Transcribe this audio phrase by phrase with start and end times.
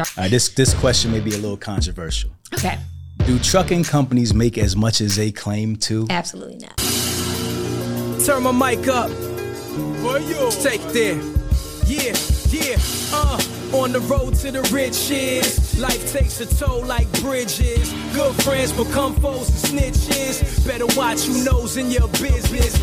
[0.00, 2.30] All right, this this question may be a little controversial.
[2.54, 2.78] Okay.
[3.26, 6.06] Do trucking companies make as much as they claim to?
[6.10, 6.76] Absolutely not.
[8.24, 9.10] Turn my mic up.
[10.62, 11.16] Take there.
[11.86, 12.14] Yeah,
[12.50, 12.76] yeah,
[13.12, 13.40] uh.
[13.72, 15.78] On the road to the riches.
[15.78, 17.92] Life takes a toll like bridges.
[18.12, 20.66] Good friends become foes and snitches.
[20.66, 22.80] Better watch who knows in your business.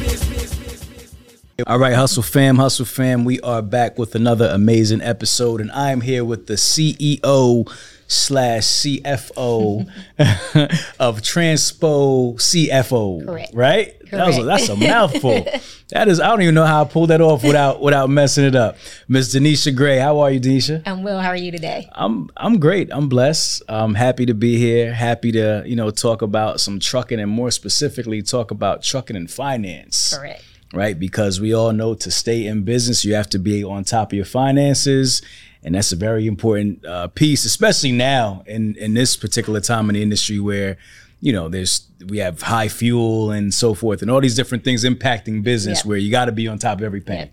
[1.66, 5.92] All right, Hustle fam, Hustle fam, we are back with another amazing episode, and I
[5.92, 7.68] am here with the CEO
[8.08, 9.88] slash CFO
[11.00, 13.26] of Transpo CFO.
[13.26, 13.56] Correct.
[13.56, 14.00] Right?
[14.12, 14.60] That was a, Correct.
[14.60, 15.48] that's a mouthful.
[15.90, 18.56] that is, I don't even know how I pulled that off without without messing it
[18.56, 18.78] up.
[19.08, 20.84] Miss Denisha Gray, how are you, Denisha?
[20.86, 21.20] I'm well.
[21.20, 21.90] How are you today?
[21.94, 22.90] I'm I'm great.
[22.92, 23.64] I'm blessed.
[23.68, 24.94] I'm happy to be here.
[24.94, 29.30] Happy to you know talk about some trucking and more specifically talk about trucking and
[29.30, 30.44] finance Correct.
[30.74, 31.00] Right?
[31.00, 34.16] Because we all know to stay in business, you have to be on top of
[34.16, 35.22] your finances.
[35.64, 39.96] And that's a very important uh, piece, especially now in, in this particular time in
[39.96, 40.78] the industry where,
[41.20, 44.84] you know, there's we have high fuel and so forth and all these different things
[44.86, 45.90] impacting business Yeah.
[45.90, 47.30] where you got to be on top of everything.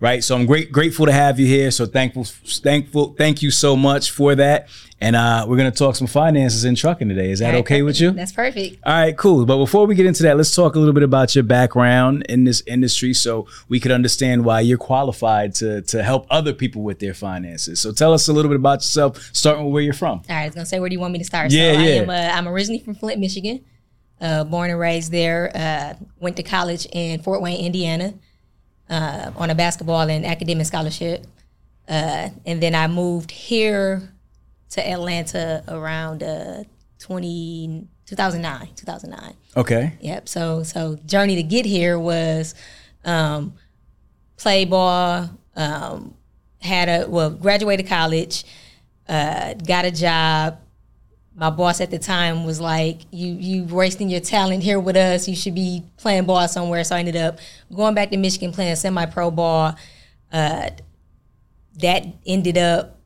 [0.00, 0.24] Right.
[0.24, 1.70] So I'm great grateful to have you here.
[1.70, 4.68] So thankful thankful thank you so much for that.
[5.02, 7.30] And uh, we're gonna talk some finances in trucking today.
[7.30, 8.10] Is that right, okay with you?
[8.10, 8.78] That's perfect.
[8.84, 9.44] All right, cool.
[9.46, 12.44] But before we get into that, let's talk a little bit about your background in
[12.44, 16.98] this industry so we could understand why you're qualified to, to help other people with
[16.98, 17.80] their finances.
[17.80, 20.18] So tell us a little bit about yourself, starting with where you're from.
[20.18, 21.50] All right, I was gonna say, where do you want me to start?
[21.50, 21.86] Yeah, so yeah.
[21.88, 22.10] I am.
[22.10, 23.64] Uh, I'm originally from Flint, Michigan.
[24.20, 25.50] Uh, born and raised there.
[25.54, 28.14] Uh, went to college in Fort Wayne, Indiana,
[28.90, 31.26] uh, on a basketball and academic scholarship.
[31.88, 34.12] Uh, and then I moved here
[34.70, 36.64] to Atlanta around uh,
[36.98, 38.68] 20, 2009.
[38.76, 39.34] 2009.
[39.56, 39.92] Okay.
[40.00, 40.28] Yep.
[40.28, 42.54] So so journey to get here was
[43.04, 43.54] um,
[44.36, 45.30] play ball.
[45.56, 46.14] Um,
[46.60, 48.44] had a well graduated college,
[49.08, 50.58] uh, got a job.
[51.34, 55.28] My boss at the time was like, "You you wasting your talent here with us.
[55.28, 57.38] You should be playing ball somewhere." So I ended up
[57.74, 59.74] going back to Michigan playing semi pro ball.
[60.32, 60.70] Uh,
[61.78, 62.98] that ended up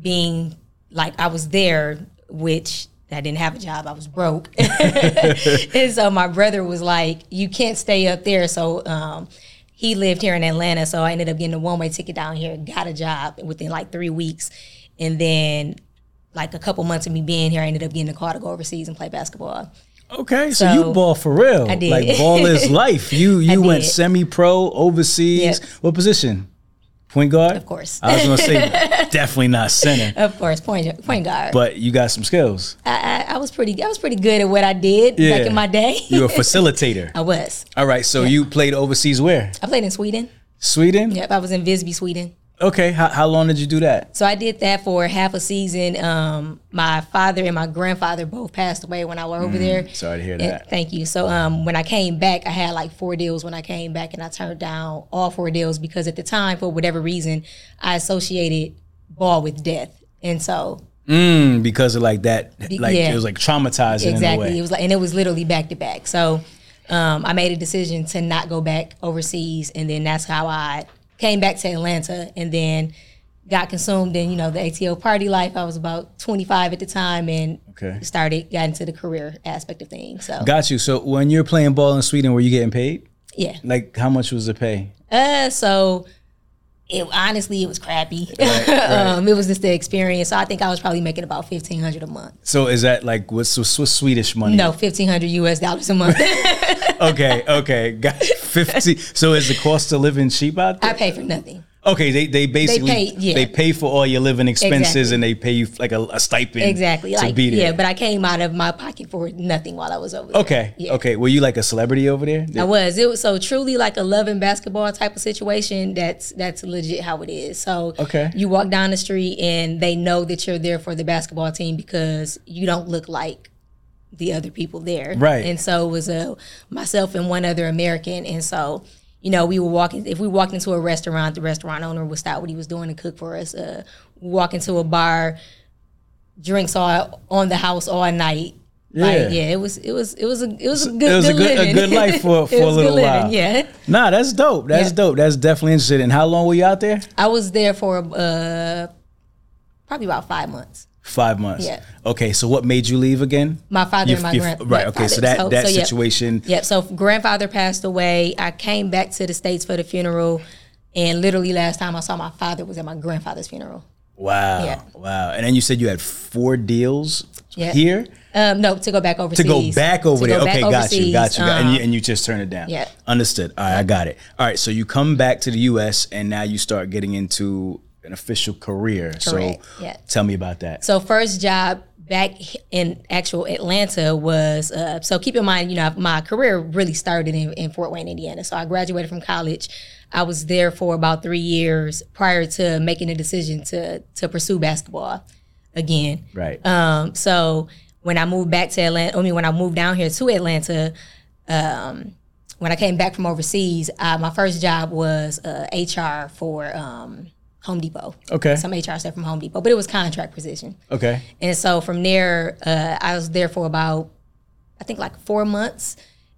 [0.00, 0.56] being
[0.90, 1.98] like I was there,
[2.28, 3.86] which I didn't have a job.
[3.86, 8.84] I was broke, and so my brother was like, "You can't stay up there." So
[8.86, 9.28] um,
[9.72, 12.36] he lived here in Atlanta, so I ended up getting a one way ticket down
[12.36, 12.56] here.
[12.56, 14.50] Got a job within like three weeks,
[14.98, 15.76] and then
[16.38, 18.38] like a couple months of me being here, I ended up getting a call to
[18.38, 19.70] go overseas and play basketball.
[20.10, 20.52] Okay.
[20.52, 21.68] So, So, you ball for real.
[21.70, 21.90] I did.
[21.90, 23.12] Like ball is life.
[23.12, 25.60] You you went semi pro overseas.
[25.60, 25.68] Yep.
[25.82, 26.48] What position?
[27.10, 27.56] Point guard?
[27.56, 28.00] Of course.
[28.02, 30.12] I was gonna say definitely not center.
[30.20, 31.52] Of course, point point guard.
[31.52, 32.76] But you got some skills.
[32.84, 35.38] I, I, I was pretty I was pretty good at what I did Yeah.
[35.38, 35.98] back in my day.
[36.08, 37.10] You're a facilitator.
[37.14, 37.64] I was.
[37.76, 38.04] All right.
[38.04, 39.50] So you played overseas where?
[39.62, 40.28] I played in Sweden.
[40.58, 41.10] Sweden?
[41.12, 42.34] Yep, I was in Visby, Sweden.
[42.60, 42.90] Okay.
[42.92, 44.16] How, how long did you do that?
[44.16, 46.02] So I did that for half a season.
[46.02, 49.88] Um, my father and my grandfather both passed away when I was over there.
[49.94, 50.68] Sorry to hear And- that.
[50.70, 51.06] thank you.
[51.06, 54.14] So um, when I came back, I had like four deals when I came back,
[54.14, 57.44] and I turned down all four deals because at the time, for whatever reason,
[57.80, 58.74] I associated
[59.10, 59.90] ball with death,
[60.22, 63.10] and so Mm, because of like that, like yeah.
[63.10, 65.70] it was like traumatizing in a exactly it was like, and it was literally back
[65.70, 66.06] to back.
[66.06, 66.42] So
[66.90, 70.84] um, I made a decision to not go back overseas, and then that's how I
[71.18, 72.92] came back to Atlanta, and then
[73.48, 75.56] got consumed in you know the ATL party life.
[75.56, 77.98] I was about 25 at the time, and Okay.
[78.02, 80.26] started got into the career aspect of things.
[80.26, 80.78] So Got you.
[80.78, 83.06] So when you're playing ball in Sweden, were you getting paid?
[83.36, 84.92] yeah, Like how much was the pay?
[85.10, 86.06] uh, so.
[86.88, 88.28] It, honestly, it was crappy.
[88.70, 90.30] um, it was just the experience.
[90.30, 92.34] So I think I was probably making about fifteen hundred a month.
[92.42, 94.56] So is that like what's, what's Swedish money?
[94.56, 96.16] No, fifteen hundred US dollars a month.
[97.00, 97.44] Okay.
[97.46, 97.92] Okay.
[97.92, 98.96] Got fifty.
[98.96, 100.90] so is the cost of living cheap out there?
[100.90, 101.62] I pay for nothing.
[101.92, 102.10] Okay.
[102.12, 103.34] They they basically pay- yeah.
[103.34, 105.14] they pay for all your living expenses Exactly.
[105.14, 106.64] and they pay you like a, a stipend.
[106.64, 107.12] Exactly.
[107.12, 107.58] To Like be there.
[107.60, 110.40] yeah, but I came out of my pocket for nothing while I was over there.
[110.42, 110.74] Okay.
[110.78, 110.92] Yeah.
[110.94, 111.16] Okay.
[111.16, 112.46] Were you like a celebrity over there?
[112.58, 112.98] I was.
[112.98, 115.94] It was so truly like a love and basketball type of situation.
[115.94, 117.58] That's that's legit how it is.
[117.60, 118.30] So Okay.
[118.34, 121.76] you walk down the street and they know that you're there for the basketball team
[121.76, 123.50] because you don't look like
[124.12, 125.14] the other people there.
[125.16, 125.44] Right.
[125.44, 126.34] And so it was uh,
[126.70, 128.24] myself and one other American.
[128.26, 128.82] And so,
[129.20, 132.18] you know, we were walking, if we walked into a restaurant, the restaurant owner would
[132.18, 133.54] stop what he was doing and cook for us.
[133.54, 133.82] Uh,
[134.20, 135.38] walk into a bar,
[136.40, 138.54] drinks all on the house all night.
[138.90, 139.04] Yeah.
[139.04, 141.28] Like, yeah, it was it was it was a it was a good it was
[141.28, 143.30] a good good, a good life for, for a little good while.
[143.30, 143.70] Yeah.
[143.86, 144.66] Nah, that's dope.
[144.68, 144.94] That's Yeah.
[144.94, 145.16] dope.
[145.18, 146.00] That's definitely interesting.
[146.00, 147.00] And how long were you out there?
[147.18, 148.86] I was there for uh
[149.86, 150.87] probably about five months.
[151.08, 151.64] Five months.
[151.66, 151.80] Yeah.
[152.04, 153.58] Okay, so what made you leave again?
[153.70, 154.86] My father Your- and my your- grand right.
[154.88, 155.50] Okay, so that grandfather.
[155.50, 155.84] that So- so, yeah.
[155.84, 156.42] situation.
[156.46, 156.64] Yep.
[156.64, 158.34] So grandfather passed away.
[158.38, 160.40] I came back to the states for the funeral,
[160.94, 163.84] and literally last time I saw my father was at my grandfather's funeral.
[164.16, 164.64] Wow.
[164.64, 164.80] Yeah.
[164.94, 165.30] Wow.
[165.32, 167.24] And then you said you had four deals
[167.56, 167.72] Yeah.
[167.72, 169.44] here Um, no, to go back overseas.
[169.46, 170.38] to go back over To there.
[170.40, 172.24] go back okay, got you, overseas, got you, got- and um, you, and you just
[172.24, 172.68] turn it down.
[172.68, 172.86] yeah.
[173.06, 173.52] Understood.
[173.56, 174.18] All right, I got it.
[174.38, 176.06] All right, so you come back to the U.S.
[176.12, 179.10] and now you start getting into an official career.
[179.10, 179.96] Correct, So yeah.
[180.08, 180.84] tell me about that.
[180.84, 182.32] So first job back
[182.70, 187.34] in actual Atlanta was uh, so keep in mind you know my career really started
[187.34, 188.42] in, in Fort Wayne, Indiana.
[188.42, 189.68] So I graduated from college.
[190.10, 194.58] I was there for about three years prior to making a decision to to pursue
[194.58, 195.24] basketball
[195.74, 196.24] again.
[196.34, 196.64] Right.
[196.66, 197.68] Um, so
[198.00, 200.94] when I moved back to Atlanta, I mean when I moved down here to Atlanta,
[201.46, 202.14] um,
[202.58, 207.30] when I came back from overseas, uh, my first job was uh, HR for um,
[207.62, 208.14] Home Depot.
[208.30, 208.56] Okay.
[208.56, 210.76] Some HR stuff from Home Depot, but it was contract position.
[210.90, 211.22] okay.
[211.40, 214.10] And so from there, uh, I was there for about,
[214.80, 215.96] I think like four months.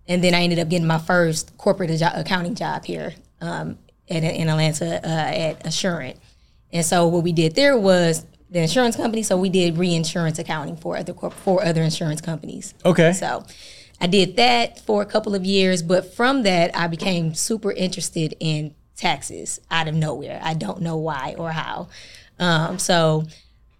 [0.09, 3.79] And then I ended up getting my first corporate accounting job here um,
[4.09, 6.19] in, in Atlanta uh, at Assurant.
[6.73, 9.23] And so what we did there was the insurance company.
[9.23, 12.75] So we did reinsurance accounting for other corp- for other insurance companies.
[12.85, 13.13] Okay.
[13.13, 13.45] So
[14.01, 18.35] I did that for a couple of years, but from that I became super interested
[18.41, 20.41] in taxes out of nowhere.
[20.43, 21.89] I don't know why or how.
[22.39, 23.25] Um, so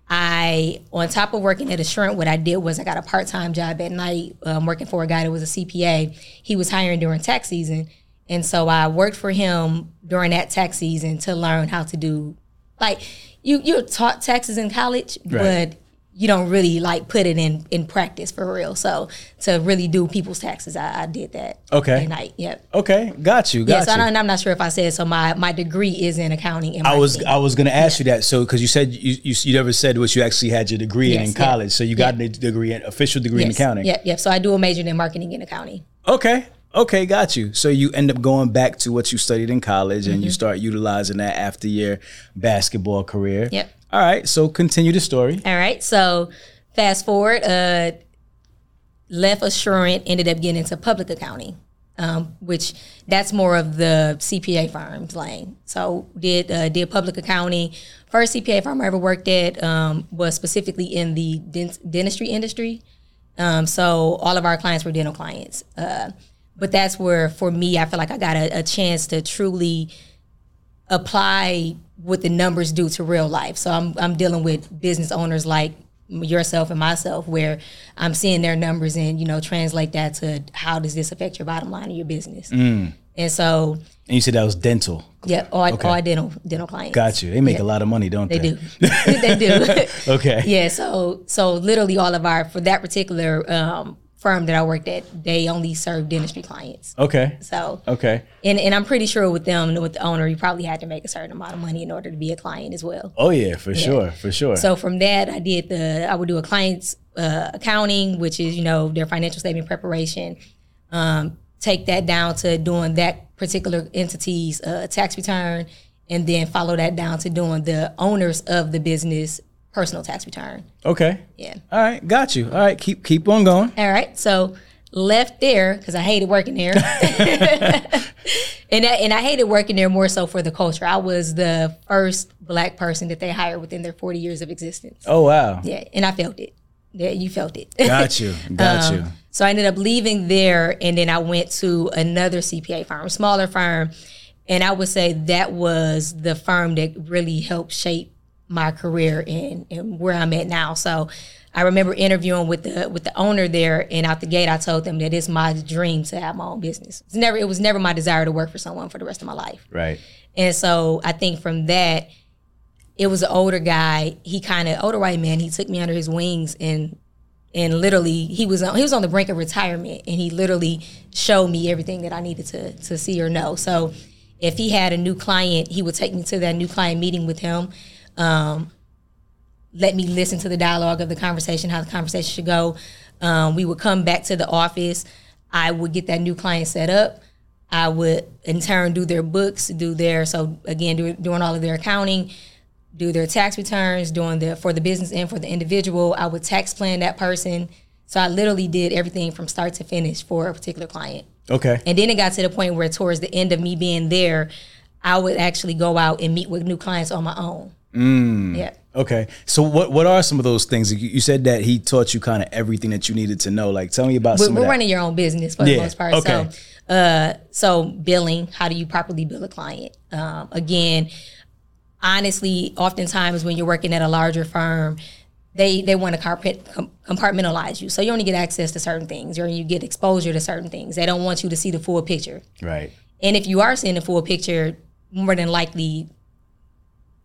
[0.09, 3.27] I, on top of working at Assurant, what I did was I got a part
[3.29, 6.13] time job at night um, working for a guy that was a CPA.
[6.13, 7.89] He was hiring during tax season.
[8.29, 12.37] And so I worked for him during that tax season to learn how to do,
[12.81, 13.01] like,
[13.43, 15.71] you, you're taught taxes in college, Right.
[15.71, 15.79] but
[16.21, 18.75] you don't really like put it in, in practice for real.
[18.75, 19.09] So
[19.41, 22.03] to really do people's taxes, I, I did that Okay.
[22.05, 22.35] at night.
[22.37, 22.67] Yep.
[22.75, 23.13] Okay.
[23.23, 23.65] Got you.
[23.65, 24.01] Got Yeah, so I you.
[24.05, 25.05] don't, I'm not sure if I said so.
[25.07, 27.23] My my degree is in accounting and I was.
[27.25, 29.97] I was gonna ask you that so because you said you, you you never said
[29.99, 31.49] what you actually had your degree in Yes, in yeah.
[31.51, 32.27] college so you got Yeah.
[32.27, 33.57] a degree in official degree in Yes.
[33.57, 34.21] accounting Yep, yep.
[34.21, 35.85] So I do a major in marketing and accounting.
[36.07, 39.61] okay okay got you so you end up going back to what you studied in
[39.61, 40.25] college and Mm-hmm.
[40.25, 41.99] you start utilizing that after your
[42.37, 43.71] basketball career Yep.
[43.93, 45.83] All right so continue the story All right.
[45.83, 46.31] So
[46.75, 47.93] fast forward, uh,
[49.09, 51.57] left Assurant, ended up getting into public accounting,
[51.99, 52.75] um, which
[53.09, 55.57] that's more of the CPA firms lane.
[55.65, 57.73] So did uh, did public accounting.
[58.11, 62.83] First CPA firm I ever worked at um, was specifically in the dent- dentistry industry.
[63.39, 65.65] Um, so all of our clients were dental clients.
[65.77, 66.11] Uh,
[66.57, 69.89] but that's where, for me, I feel like I got a, a chance to truly
[70.89, 73.57] apply what the numbers do to real life.
[73.57, 75.73] So I'm I'm dealing with business owners like
[76.09, 77.59] yourself and myself where
[77.97, 81.47] I'm seeing their numbers and you know translate that to how does this affect your
[81.47, 82.51] bottom line of your business.
[82.51, 82.93] Mm.
[83.17, 83.75] And so
[84.09, 86.95] and you said that was dental yeah, all, all dental dental clients.
[86.95, 87.63] got you they make Yeah.
[87.63, 88.59] a lot of money don't they They do.
[88.81, 89.87] they do.
[90.13, 94.63] okay Yeah, so so literally all of our for that particular um, firm that I
[94.63, 96.95] worked at, they only serve dentistry clients.
[96.99, 100.65] okay So okay and, and I'm pretty sure with them with the owner, you probably
[100.65, 102.85] had to make a certain amount of money in order to be a client as
[102.85, 103.13] well.
[103.17, 106.39] oh yeah for sure for sure So from that, I did the I would do
[106.39, 110.37] a client's uh, accounting, which is you know their financial statement preparation.
[110.93, 115.67] Um, take that down to doing that particular entity's uh, tax return,
[116.09, 119.41] and then follow that down to doing the owners of the business
[119.73, 120.65] personal tax return.
[120.85, 121.55] okay Yeah.
[121.71, 124.19] all right got you all right keep keep on going All right.
[124.19, 124.57] So
[124.93, 126.73] left there because I hated working there,
[128.71, 130.85] and I, and I hated working there more so for the culture.
[130.85, 135.05] I was the first black person that they hired within their 40 years of existence.
[135.07, 136.55] oh wow Yeah, and I felt it.
[136.93, 137.73] Yeah, you felt it.
[137.77, 141.51] got you got um, you So I ended up leaving there, and then I went
[141.63, 143.91] to another CPA firm, smaller firm,
[144.49, 148.13] and I would say that was the firm that really helped shape
[148.51, 150.75] my career and, and where I'm at now.
[150.75, 151.09] So
[151.55, 154.85] I remember interviewing with the with the owner there, and out the gate, I told
[154.85, 157.03] them that it's my dream to have my own business.
[157.07, 159.27] It's never it was never my desire to work for someone for the rest of
[159.27, 159.67] my life.
[159.71, 159.99] right
[160.37, 162.11] And so I think from that,
[162.97, 164.19] it was an older guy.
[164.25, 165.41] He kind of older white man.
[165.41, 166.99] He took me under his wings and
[167.53, 170.81] and literally he was on he was on the brink of retirement and he literally
[171.13, 173.57] showed me everything that I needed to to see or know.
[173.57, 173.93] So
[174.39, 177.27] if he had a new client, he would take me to that new client meeting
[177.27, 177.71] with him.
[178.17, 178.71] Um,
[179.73, 182.77] let me listen to the dialogue of the conversation, how the conversation should go.
[183.21, 185.05] Um, we would come back to the office.
[185.53, 187.23] I would get that new client set up.
[187.71, 191.63] I would in turn do their books, do their so again do, doing all of
[191.63, 192.31] their accounting.
[192.97, 196.15] do their tax returns, doing the for the business and for the individual.
[196.19, 197.69] I would tax plan that person.
[198.07, 201.27] So I literally did everything from start to finish for a particular client.
[201.49, 201.81] Okay.
[201.87, 204.51] And then it got to the point where towards the end of me being there,
[205.03, 207.73] I would actually go out and meet with new clients on my own.
[207.95, 208.57] Mm.
[208.57, 208.75] Yeah.
[208.95, 209.27] Okay.
[209.47, 210.93] So what what are some of those things?
[210.93, 213.71] You you said that he taught you kind of everything that you needed to know.
[213.71, 214.71] Like tell me about We're, some we're of that.
[214.71, 216.15] running your own business for Yeah, the most part.
[216.15, 216.49] okay.
[216.89, 219.97] So, uh, so billing, how do you properly bill a client?
[220.11, 221.09] Um, again,
[222.03, 224.97] honestly, oftentimes when you're working at a larger firm,
[225.55, 229.49] they they want to compartmentalize you, so you only get access to certain things, or
[229.49, 230.97] you get exposure to certain things.
[230.97, 232.43] They don't want you to see the full picture.
[232.63, 232.93] Right.
[233.23, 234.77] And if you are seeing the full picture,
[235.11, 236.09] more than likely,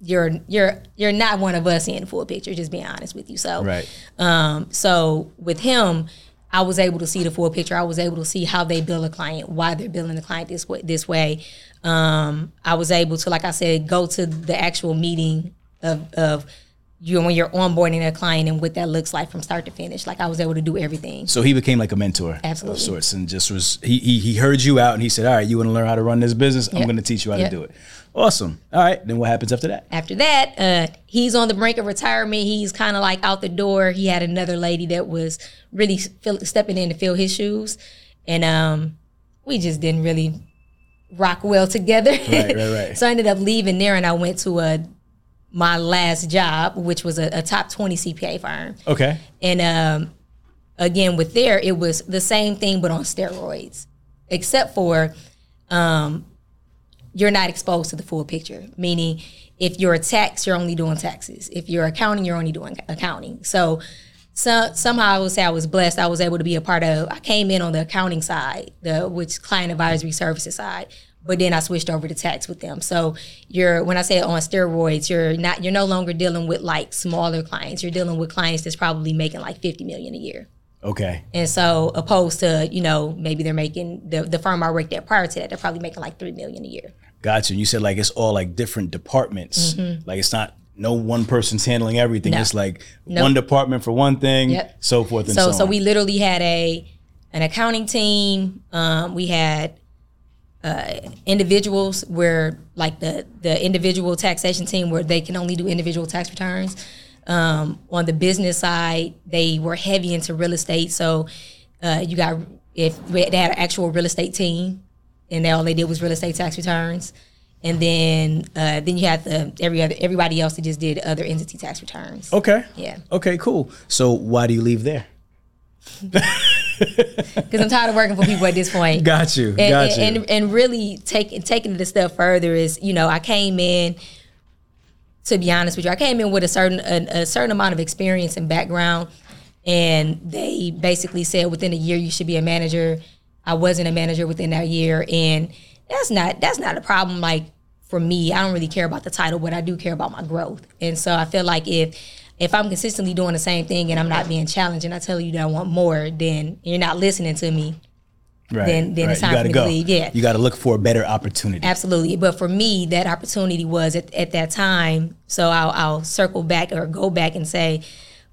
[0.01, 2.53] you're you're you're not one of us in the full picture.
[2.53, 3.37] Just being honest with you.
[3.37, 3.89] So Right.
[4.19, 6.07] um, so with him,
[6.51, 7.75] I was able to see the full picture.
[7.75, 10.49] I was able to see how they bill a client, why they're billing the client
[10.49, 10.81] this way.
[10.83, 11.43] This way,
[11.83, 16.45] um, I was able to, like I said, go to the actual meeting of of
[17.01, 20.07] you when you're onboarding a client and what that looks like from start to finish.
[20.07, 21.27] Like I was able to do everything.
[21.27, 22.77] So he became like a mentor Absolutely.
[22.77, 25.35] of sorts and just was he, he he heard you out and he said, All
[25.35, 26.67] right, you want to learn how to run this business?
[26.73, 27.49] I'm gonna teach you how Yep.
[27.51, 27.71] to do it.
[28.15, 28.61] Awesome.
[28.71, 29.05] All right.
[29.05, 29.87] Then what happens after that?
[29.91, 32.43] After that, uh, he's on the brink of retirement.
[32.43, 33.91] He's kind of like out the door.
[33.91, 35.37] He had another lady that was
[35.73, 37.77] really fill, stepping in to fill his shoes,
[38.25, 38.97] and um,
[39.43, 40.41] we just didn't really
[41.17, 42.11] rock well together.
[42.11, 42.97] Right, right, right.
[42.97, 44.79] so I ended up leaving there, and I went to a
[45.55, 48.75] my last job, which was a, a top twenty CPA firm.
[48.85, 49.17] Okay.
[49.41, 50.13] And um,
[50.77, 53.87] again, with there, it was the same thing, but on steroids,
[54.27, 55.15] except for
[55.69, 56.25] um,
[57.13, 58.65] you're not exposed to the full picture.
[58.75, 59.21] Meaning,
[59.57, 61.47] if you're a tax, you're only doing taxes.
[61.53, 63.45] If you're accounting, you're only doing accounting.
[63.45, 63.79] So,
[64.33, 65.99] so somehow I would say I was blessed.
[65.99, 67.07] I was able to be a part of.
[67.09, 70.87] I came in on the accounting side, the which client advisory services side.
[71.25, 72.81] But then I switched over to tax with them.
[72.81, 73.15] So
[73.47, 77.41] you're when I say on steroids, you're not you're no longer dealing with like smaller
[77.43, 77.81] clients.
[77.81, 80.47] You're dealing with clients that's probably making like 50 million a year.
[80.83, 81.23] Okay.
[81.33, 85.07] And so opposed to, you know, maybe they're making the, the firm I worked at
[85.07, 86.93] prior to that, they're probably making like three million a year.
[87.23, 87.53] Gotcha.
[87.53, 89.75] And you said like it's all like different departments.
[90.05, 92.33] Like it's not no one person's handling everything.
[92.33, 92.37] Mm-hmm.
[92.37, 92.41] No.
[92.41, 93.23] It's like Nope.
[93.23, 94.77] one department for one thing, Yep.
[94.79, 95.53] so forth and so, So on.
[95.53, 96.91] so we literally had a
[97.33, 98.61] an accounting team.
[98.71, 99.79] Um, we had
[100.65, 106.07] uh, individuals where like the the individual taxation team where they can only do individual
[106.07, 106.75] tax returns.
[107.27, 110.91] Um, on the business side, they were heavy into real estate.
[110.91, 111.27] So
[111.83, 112.39] uh, you got
[112.73, 114.83] if they had an actual real estate team,
[115.29, 117.13] and they, all they did was real estate tax returns.
[117.63, 121.23] And then uh, then you had the every other everybody else that just did other
[121.23, 122.33] entity tax returns.
[122.33, 122.65] Okay.
[122.75, 122.97] Yeah.
[123.11, 123.69] Okay, cool.
[123.87, 125.05] So why do you leave there?
[127.35, 129.03] Because I'm tired of working for people at this point.
[129.03, 129.49] Got you.
[129.49, 130.03] and, Got you.
[130.03, 133.59] and, and and really taking taking it a step further is you know I came
[133.59, 133.95] in
[135.25, 137.73] to be honest with you I came in with a certain a, a certain amount
[137.73, 139.09] of experience and background
[139.65, 142.99] and they basically said within a year you should be a manager
[143.45, 145.51] I wasn't a manager within that year and
[145.89, 147.43] that's not that's not a problem like
[147.87, 150.23] for me I don't really care about the title but I do care about my
[150.23, 151.97] growth and so I feel like if
[152.39, 155.19] if I'm consistently doing the same thing and I'm not being challenged and I tell
[155.19, 157.79] you that I want more then you're not listening to me
[158.51, 158.65] right.
[158.65, 160.11] then- then it's time for me to leave, yeah.
[160.13, 161.65] You got to look for a better opportunity.
[161.65, 162.15] Absolutely.
[162.15, 165.15] But for me, that opportunity was at, at that time.
[165.27, 167.81] So I'll, I'll circle back or go back and say,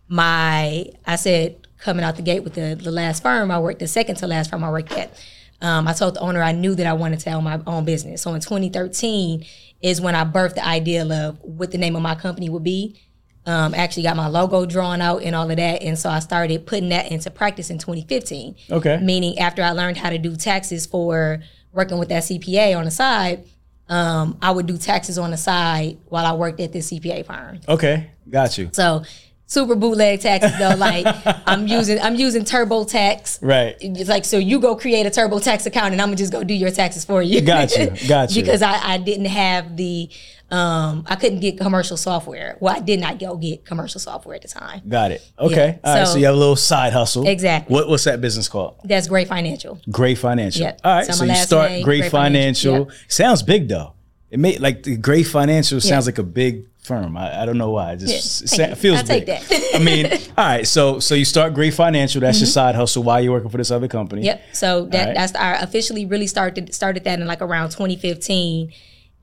[0.09, 3.88] my, I said, coming out the gate with the, the last firm I worked, the
[3.88, 5.18] second to last firm I worked at,
[5.61, 8.23] um, I told the owner I knew that I wanted to own my own business.
[8.23, 9.44] So in 2013
[9.80, 13.00] is when I birthed the idea of what the name of my company would be.
[13.45, 15.83] Um, actually got my logo drawn out and all of that.
[15.83, 18.99] And so I started putting that into practice in 2015 Okay.
[19.03, 22.93] meaning after I learned how to do taxes for working with that CPA on the
[22.93, 23.43] side,
[23.89, 27.59] um, I would do taxes on the side while I worked at this CPA firm.
[27.69, 28.11] Okay.
[28.31, 28.71] Got you.
[28.73, 29.03] So
[29.47, 31.05] super bootleg taxes though, like
[31.47, 33.41] I'm using I'm using TurboTax.
[33.43, 33.77] Right.
[33.81, 36.55] It's like so you go create a TurboTax account and I'm gonna just go do
[36.55, 37.41] your taxes for you.
[37.41, 38.43] Got you, got you.
[38.43, 40.09] because I, I didn't have the
[40.52, 42.56] um, I couldn't get commercial software.
[42.61, 44.82] Well, I did not go get commercial software at the time.
[44.88, 45.26] Got it.
[45.38, 45.78] Okay.
[45.82, 45.90] Yeah.
[45.90, 46.06] All right.
[46.06, 47.26] So So- you have a little side hustle.
[47.26, 47.73] Exactly.
[47.75, 48.76] What, what's that business called?
[48.85, 49.80] That's great financial.
[49.90, 50.62] Great Financial.
[50.62, 50.80] Yep.
[50.85, 51.06] All right.
[51.06, 52.73] So So, you start name, Gray, Gray Financial.
[52.85, 52.99] Financial.
[53.09, 53.94] Sounds big though.
[54.30, 56.11] It may like the Gray Financial sounds Yeah.
[56.11, 57.16] like a big firm.
[57.16, 57.92] I, I don't know why.
[57.92, 58.68] It just Yeah.
[58.71, 59.40] sa- feels I'll take big.
[59.42, 59.71] that.
[59.75, 60.06] I mean,
[60.38, 60.66] all right.
[60.66, 62.21] So so you start Great Financial.
[62.21, 64.23] That's your side hustle while you're working for this other company.
[64.23, 64.26] Mm-hmm.
[64.26, 64.42] Yep.
[64.52, 65.14] So that right.
[65.14, 68.73] that's I officially really started started that in like around 2015,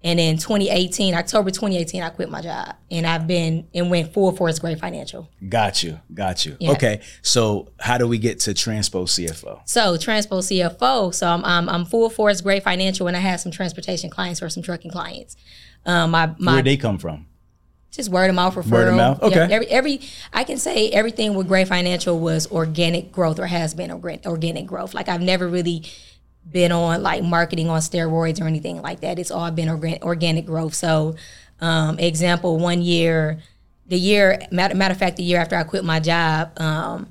[0.01, 4.31] and in 2018, October 2018, I quit my job, and I've been and went full
[4.31, 5.29] force Gray Financial.
[5.47, 5.99] Got you.
[6.13, 6.55] Got you.
[6.59, 6.71] Yeah.
[6.71, 7.01] Okay.
[7.21, 9.61] So how do we get to Transpo CFO?
[9.65, 11.13] So Transpo CFO.
[11.13, 14.49] So I'm I'm, I'm full force Gray Financial, and I have some transportation clients or
[14.49, 15.35] some trucking clients.
[15.85, 17.25] Um, my my Where'd they come from?
[17.91, 18.71] just word of mouth referral.
[18.71, 19.47] Word of mouth, okay.
[19.49, 20.01] Yeah, every every
[20.31, 24.65] I can say everything with Gray Financial was organic growth or has been organ- organic
[24.65, 24.93] growth.
[24.93, 25.83] Like I've never really
[26.49, 29.19] been on like marketing on steroids or anything like that.
[29.19, 30.73] It's all been organ- organic growth.
[30.73, 31.15] So,
[31.61, 33.39] um, example, one year,
[33.87, 37.07] the year matter, matter of fact, the year after I quit my job, um,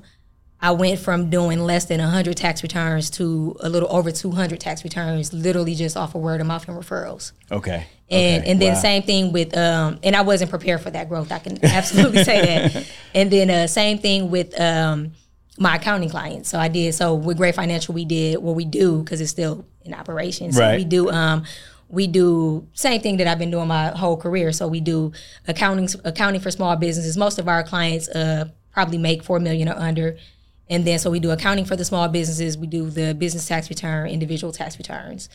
[0.61, 4.83] I went from doing less than 100 tax returns to a little over 200 tax
[4.83, 7.31] returns, literally just off of word of mouth and referrals.
[7.49, 7.87] Okay.
[8.11, 8.51] And okay.
[8.51, 8.79] and then Wow.
[8.79, 11.31] same thing with um and I wasn't prepared for that growth.
[11.31, 12.85] I can absolutely say that.
[13.15, 15.13] And then uh, same thing with um
[15.59, 16.49] my accounting clients.
[16.49, 19.65] So I did so with Gray Financial we did what we do because it's still
[19.83, 20.51] in operation.
[20.53, 20.77] So Right.
[20.77, 21.43] we do um
[21.89, 24.51] we do same thing that I've been doing my whole career.
[24.53, 25.11] So we do
[25.47, 27.17] accounting accounting for small businesses.
[27.17, 30.17] Most of our clients uh probably make 4 million or under.
[30.69, 33.69] And then so we do accounting for the small businesses, we do the business tax
[33.69, 35.27] return, individual tax returns.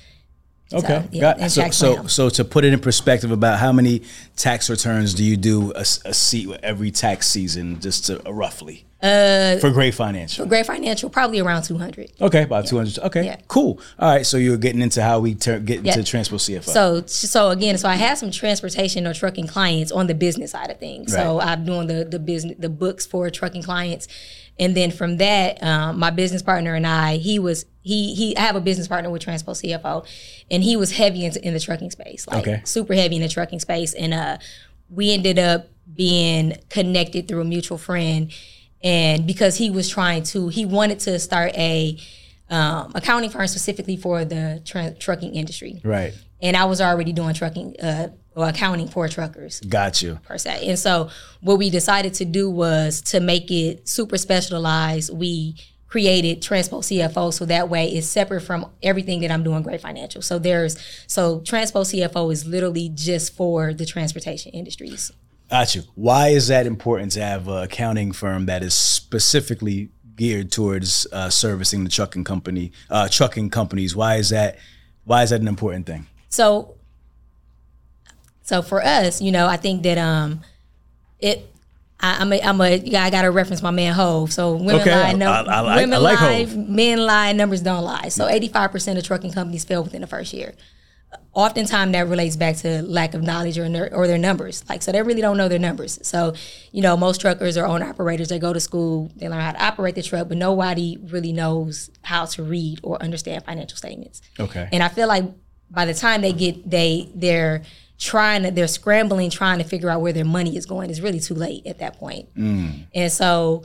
[0.72, 1.06] Okay.
[1.12, 4.02] yeah, Got- and so, so, so to put it in perspective about how many
[4.36, 8.86] tax returns do you do a, a every tax season, just to, uh, roughly?
[9.04, 10.44] Uh, for Gray Financial.
[10.44, 12.12] For Gray Financial, probably around 200.
[12.22, 12.98] Okay, about 200.
[13.00, 13.36] Okay, Yeah.
[13.48, 13.78] cool.
[13.98, 15.96] All right, so you're getting into how we turn get into Yeah.
[15.96, 16.72] Transpo CFO.
[16.72, 20.70] So, so again, so I had some transportation or trucking clients on the business side
[20.70, 21.12] of things.
[21.12, 24.08] So I'm doing the the business the books for trucking clients,
[24.58, 28.40] and then from that, um, my business partner and I, he was he he I
[28.40, 30.06] have a business partner with Transpo CFO,
[30.50, 32.62] and he was heavy in, in the trucking space, like Okay.
[32.64, 34.38] super heavy in the trucking space, and uh,
[34.88, 38.32] we ended up being connected through a mutual friend,
[38.84, 41.98] and because he was trying to, he wanted to start a
[42.50, 46.12] um, accounting firm specifically for the tra- trucking industry right.
[46.42, 50.18] and I was already doing trucking uh, or accounting for truckers Got you.
[50.24, 50.68] per se.
[50.68, 51.08] And so
[51.40, 55.16] what we decided to do was to make it super specialized.
[55.16, 59.78] We created Transpo CFO so that way it's separate from everything that I'm doing Gray
[59.78, 60.20] Financial.
[60.22, 60.76] So there's
[61.06, 65.12] so Transpo CFO is literally just for the transportation industries.
[65.54, 65.82] Got you.
[65.94, 71.30] Why is that important to have an accounting firm that is specifically geared towards uh,
[71.30, 73.94] servicing the trucking company, uh, trucking companies?
[73.94, 74.58] Why is that?
[75.04, 76.08] Why is that an important thing?
[76.28, 76.74] So,
[78.42, 80.40] so for us, you know, I think that um,
[81.20, 81.48] it.
[82.00, 84.32] I, I'm a, I'm a, yeah, I got to reference my man Hov.
[84.32, 86.56] So women Okay, lie, no, I- I women I like lie, Hov.
[86.68, 88.08] men lie, numbers don't lie.
[88.08, 90.54] So 85 percent of trucking companies fail within the first year.
[91.32, 94.64] Oftentimes that relates back to lack of knowledge or or their numbers.
[94.68, 95.98] Like so, they really don't know their numbers.
[96.02, 96.34] So,
[96.72, 98.28] you know, most truckers are owner operators.
[98.28, 101.90] They go to school, they learn how to operate the truck, but nobody really knows
[102.02, 104.22] how to read or understand financial statements.
[104.38, 104.68] Okay.
[104.72, 105.24] And I feel like
[105.70, 107.62] by the time they get they they're
[107.98, 110.90] trying to they're scrambling trying to figure out where their money is going.
[110.90, 112.32] It's really too late at that point.
[112.34, 112.86] Mm.
[112.94, 113.64] And so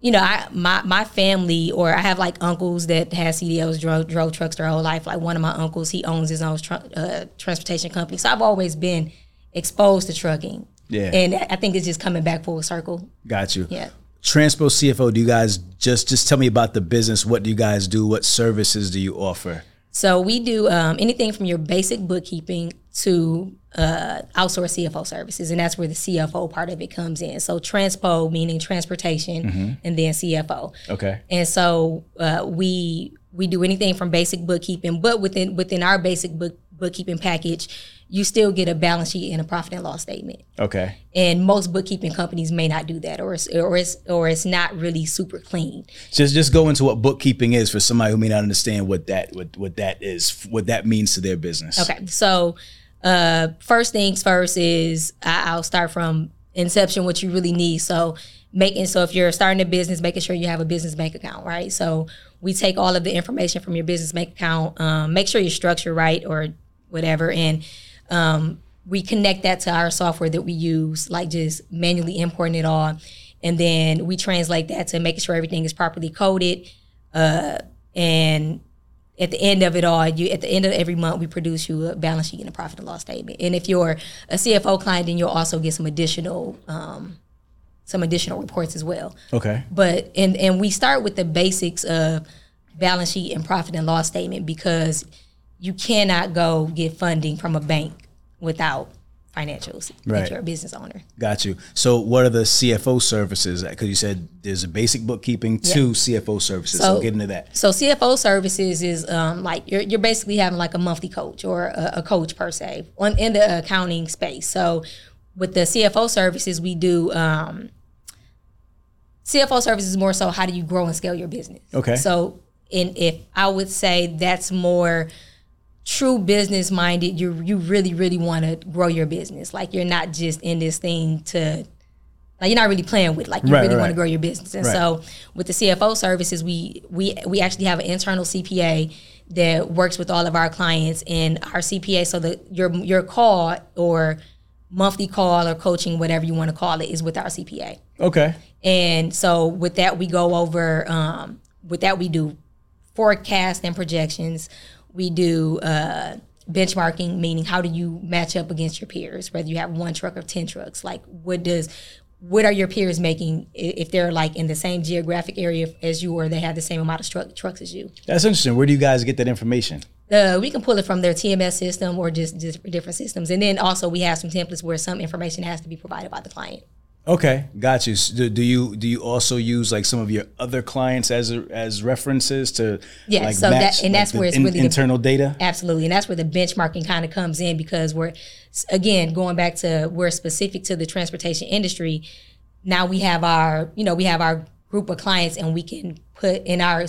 [0.00, 4.06] you know, I my my family or I have like uncles that have CDLs drove,
[4.06, 5.06] drove trucks their whole life.
[5.06, 8.16] Like one of my uncles, he owns his own tr- uh, transportation company.
[8.16, 9.12] So I've always been
[9.52, 10.66] exposed to trucking.
[10.88, 11.10] Yeah.
[11.12, 13.08] And I think it's just coming back full circle.
[13.26, 13.66] Got you.
[13.70, 13.90] Yeah.
[14.22, 17.24] Transpo CFO, do you guys just just tell me about the business?
[17.24, 18.06] What do you guys do?
[18.06, 19.64] What services do you offer?
[19.92, 25.60] So we do um, anything from your basic bookkeeping to uh, outsource CFO services, and
[25.60, 27.40] that's where the CFO part of it comes in.
[27.40, 30.72] So transpo meaning transportation, and then CFO.
[30.88, 31.20] Okay.
[31.30, 36.32] And so uh, we we do anything from basic bookkeeping, but within within our basic
[36.32, 37.68] book bookkeeping package,
[38.12, 40.42] you still get a balance sheet and a profit and loss statement.
[40.58, 40.98] Okay.
[41.14, 44.76] And most bookkeeping companies may not do that, or it's, or it's or it's not
[44.76, 45.86] really super clean.
[46.10, 49.30] Just just go into what bookkeeping is for somebody who may not understand what that
[49.32, 51.80] what, what that is, what that means to their business.
[51.88, 52.56] Okay, so
[53.04, 57.04] uh, first things first is I, I'll start from inception.
[57.04, 57.78] What you really need.
[57.78, 58.16] So
[58.52, 61.46] making so if you're starting a business, making sure you have a business bank account,
[61.46, 61.72] right?
[61.72, 62.08] So
[62.40, 65.50] we take all of the information from your business bank account, um, make sure your
[65.50, 66.48] structure right or
[66.88, 67.64] whatever, and
[68.10, 72.64] um, we connect that to our software that we use, like just manually importing it
[72.64, 72.96] all,
[73.42, 76.68] and then we translate that to making sure everything is properly coded,
[77.14, 77.58] uh,
[77.94, 78.60] and
[79.18, 81.68] at the end of it all, you at the end of every month, we produce
[81.68, 83.36] you a balance sheet and a profit and loss statement.
[83.40, 83.96] And if you're
[84.28, 87.18] a CFO client, then you'll also get some additional um,
[87.84, 89.14] some additional reports as well.
[89.32, 89.64] Okay.
[89.70, 92.26] But and and we start with the basics of
[92.78, 95.04] balance sheet and profit and loss statement because
[95.60, 97.92] you cannot go get funding from a bank
[98.40, 98.88] without
[99.36, 100.24] financials Right.
[100.24, 101.02] if you're a business owner.
[101.18, 101.56] Got you.
[101.74, 103.62] So, what are the CFO services?
[103.62, 106.80] Because you said there's a basic bookkeeping to CFO services.
[106.80, 107.56] So, So- get into that.
[107.56, 111.66] So CFO services is um, like you're, you're basically having like a monthly coach or
[111.66, 114.48] a, a coach per se on in the accounting space.
[114.48, 114.82] So
[115.36, 117.70] with the CFO services, we do um,
[119.24, 121.60] CFO services more so how do you grow and scale your business.
[121.72, 121.96] Okay.
[121.96, 125.08] So in if I would say that's more
[125.84, 129.52] true business minded, you you really really want to grow your business.
[129.54, 131.64] Like you're not just in this thing to
[132.40, 133.28] like you're not really playing with.
[133.28, 133.80] Like you Right, really right.
[133.80, 134.54] want to grow your business.
[134.54, 134.72] And Right.
[134.72, 135.02] so
[135.34, 138.94] with the CFO services, we we we actually have an internal CPA
[139.30, 142.06] that works with all of our clients and our CPA.
[142.06, 144.18] So that your your call or
[144.70, 147.78] monthly call or coaching, whatever you want to call it, is with our CPA.
[147.98, 148.34] Okay.
[148.62, 152.36] And so with that, we go over, um, with that, we do
[152.94, 154.48] forecast and projections.
[154.92, 156.16] We do uh,
[156.50, 160.16] benchmarking, meaning how do you match up against your peers, whether you have one truck
[160.16, 160.84] or 10 trucks.
[160.84, 161.68] Like, what does,
[162.18, 166.14] what are your peers making if they're like in the same geographic area as you
[166.14, 167.90] or they have the same amount of truck, trucks as you?
[168.06, 168.56] That's interesting.
[168.56, 169.82] Where do you guys get that information?
[170.10, 173.30] Uh, we can pull it from their TMS system or just, just different systems.
[173.30, 176.20] And then also we have some templates where some information has to be provided by
[176.20, 176.64] the client.
[177.08, 177.96] Okay, got you.
[177.96, 181.32] So do, do you do you also use like some of your other clients as
[181.32, 184.66] a, as references to Yeah, like so that- and that's where it's in- really the-
[184.66, 185.34] internal data?
[185.40, 188.12] Absolutely, and that's where the benchmarking kind of comes in because we're
[188.70, 192.02] again going back to we're specific to the transportation industry.
[192.64, 195.98] Now we have our you know we have our group of clients and we can
[196.14, 196.84] put in our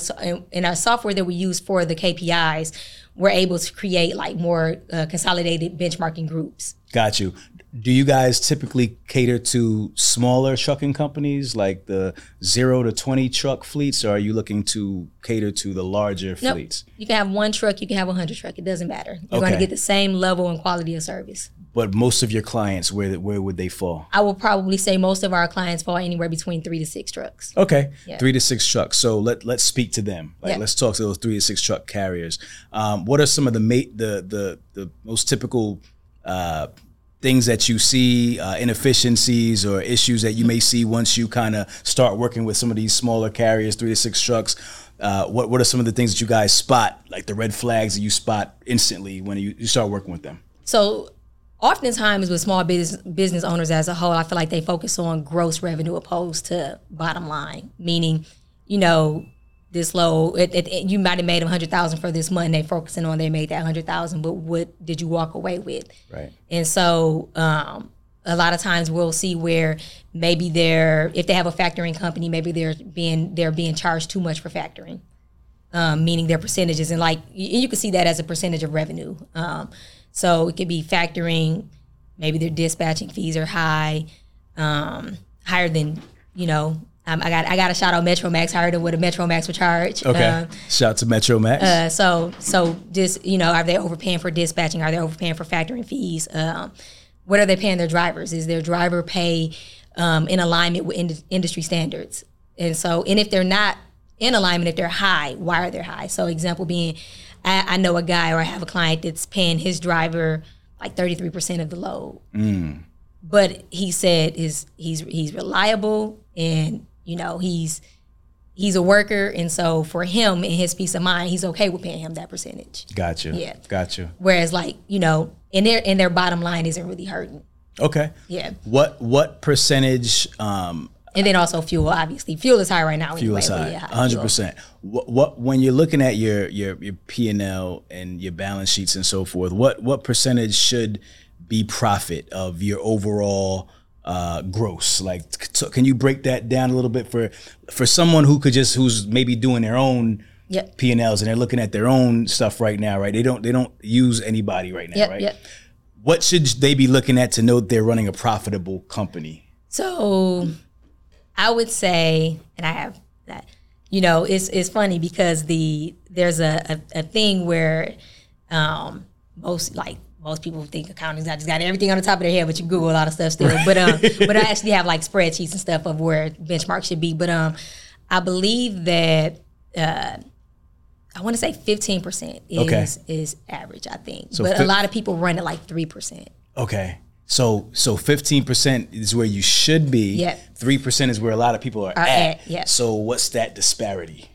[0.52, 2.74] in our software that we use for the KPIs.
[3.16, 6.76] We're able to create like more uh, consolidated benchmarking groups.
[6.94, 7.34] Got you.
[7.80, 13.64] Do you guys typically cater to smaller trucking companies like the zero to twenty truck
[13.64, 16.54] fleets, or are you looking to cater to the larger Nope.
[16.56, 16.84] fleets?
[16.98, 18.58] You can have one truck, you can have a hundred truck.
[18.58, 19.20] It doesn't matter.
[19.30, 21.50] You're going to get the same level and quality of service.
[21.74, 24.08] But most of your clients, where where would they fall?
[24.12, 27.54] I would probably say most of our clients fall anywhere between three to six trucks.
[27.56, 28.18] Okay, Yeah.
[28.18, 28.98] three to six trucks.
[28.98, 30.36] So let let's speak to them.
[30.42, 30.58] Like Yeah.
[30.58, 32.40] let's talk to those three to six truck carriers.
[32.74, 35.80] Um, what are some of the ma- the the the most typical
[36.26, 36.68] uh,
[37.22, 41.56] things that you see, uh, inefficiencies or issues that you may see once you kind
[41.56, 44.56] of start working with some of these smaller carriers, three to six trucks?
[45.00, 47.54] Uh, what what are some of the things that you guys spot, like the red
[47.56, 50.40] flags that you spot instantly when you, you start working with them?
[50.66, 51.10] So
[51.62, 55.24] oftentimes with small business business owners as a whole, I feel like they focus on
[55.24, 57.72] gross revenue opposed to bottom line.
[57.78, 58.26] Meaning,
[58.66, 59.26] you know,
[59.72, 62.48] this low, it, it, you might have made a hundred thousand for this month.
[62.48, 65.60] and They focusing on they made that hundred thousand, but what did you walk away
[65.60, 65.88] with?
[66.12, 66.34] Right.
[66.50, 67.92] And so um,
[68.26, 69.78] a lot of times we'll see where
[70.14, 74.20] maybe they're if they have a factoring company, maybe they're being they're being charged too
[74.20, 75.00] much for factoring,
[75.74, 78.74] um, meaning their percentages, and like you, you can see that as a percentage of
[78.74, 79.16] revenue.
[79.36, 79.70] Um,
[80.12, 81.68] so it could be factoring,
[82.18, 84.06] maybe their dispatching fees are high,
[84.58, 86.02] um, higher than
[86.36, 86.80] you know.
[87.08, 89.26] Um, I got I got a shout out Metro Max higher than what a Metro
[89.26, 90.06] Max would charge.
[90.06, 90.24] Okay.
[90.24, 91.64] Um, Shout out to Metro Max.
[91.64, 94.82] uh, so so just you know, are they overpaying for dispatching?
[94.84, 96.28] Are they overpaying for factoring fees?
[96.32, 96.72] Um,
[97.26, 98.34] what are they paying their drivers?
[98.34, 99.52] Is their driver pay
[99.96, 102.24] um, in alignment with ind- industry standards?
[102.58, 103.78] And so, and if they're not
[104.20, 106.06] in alignment, if they're high, why are they high?
[106.08, 106.98] So, example being,
[107.44, 110.44] I, I know a guy or I have a client that's paying his driver
[110.80, 112.20] like thirty three percent of the load,
[113.24, 117.82] but he said is he's he's reliable and you know he's
[118.54, 121.82] he's a worker, and so for him and his peace of mind, he's okay with
[121.82, 122.86] paying him that percentage.
[122.96, 123.56] gotcha yeah.
[123.68, 124.12] gotcha.
[124.18, 127.44] Whereas, like you know, and their and their bottom line isn't really hurting.
[127.80, 128.12] Okay.
[128.28, 131.90] Yeah, What what percentage um, and then also fuel.
[131.90, 133.16] Obviously, fuel is high right now.
[133.16, 134.24] fuel anyway, yeah, high hundred fuel.
[134.24, 134.58] percent.
[134.82, 138.70] What, what when you're looking at your your your P and L and your balance
[138.70, 141.00] sheets and so forth, what what percentage should
[141.48, 143.70] be profit of your overall
[144.06, 145.02] uh, gross?
[145.02, 147.30] Like, so can you break that down a little bit for
[147.70, 150.76] for someone who could just who's maybe doing their own Yep.
[150.76, 153.14] P and Ls and they're looking at their own stuff right now, right?
[153.14, 155.22] They don't they don't use anybody right now, Yep, right?
[155.22, 155.38] yep.
[156.02, 159.46] What should they be looking at to know they're running a profitable company?
[159.70, 160.50] So
[161.38, 163.46] I would say, and I have that,
[163.90, 167.96] you know, it's it's funny because the there's a, a, a thing where
[168.50, 172.22] um, most like most people think accounting's not just got everything on the top of
[172.22, 173.58] their head, but you Google a lot of stuff still.
[173.66, 177.14] But um, but I actually have like spreadsheets and stuff of where benchmarks should be.
[177.14, 177.56] But um,
[178.10, 179.40] I believe that
[179.76, 180.18] uh,
[181.16, 182.86] I want to say fifteen percent is Okay.
[183.08, 183.88] is average.
[183.88, 186.30] I think, So but fif- a lot of people run it like three percent.
[186.56, 187.00] Okay.
[187.32, 190.16] So so fifteen percent is where you should be.
[190.16, 190.36] Yeah.
[190.56, 192.42] Three percent is where a lot of people are, Are at.
[192.42, 192.66] at, yeah.
[192.66, 194.30] So what's that disparity?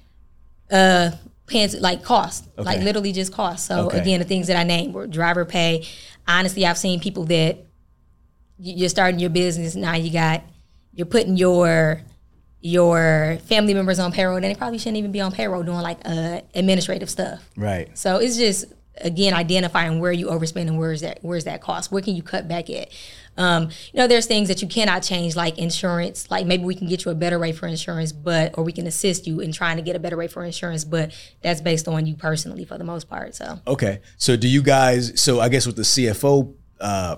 [0.71, 3.67] paying like cost, like literally just cost.
[3.67, 4.01] So Okay.
[4.01, 5.87] again, the things that I named were driver pay.
[6.27, 7.59] Honestly, I've seen people that
[8.59, 9.95] you're starting your business now.
[9.95, 10.43] You got
[10.95, 12.01] you're putting your
[12.63, 15.99] your family members on payroll, and they probably shouldn't even be on payroll doing like
[16.07, 17.49] uh, administrative stuff.
[17.59, 17.97] Right.
[17.97, 18.65] So it's just
[19.01, 21.93] again identifying where you overspend and where's that where's that cost.
[21.93, 22.91] Where can you cut back at?
[23.37, 26.31] Um, you know, there's things that you cannot change, like insurance.
[26.31, 28.87] Like maybe we can get you a better rate for insurance, but or we can
[28.87, 32.07] assist you in trying to get a better rate for insurance, but that's based on
[32.07, 33.35] you personally for the most part.
[33.35, 34.01] So Okay.
[34.17, 35.21] So do you guys?
[35.21, 37.17] So I guess with the CFO uh,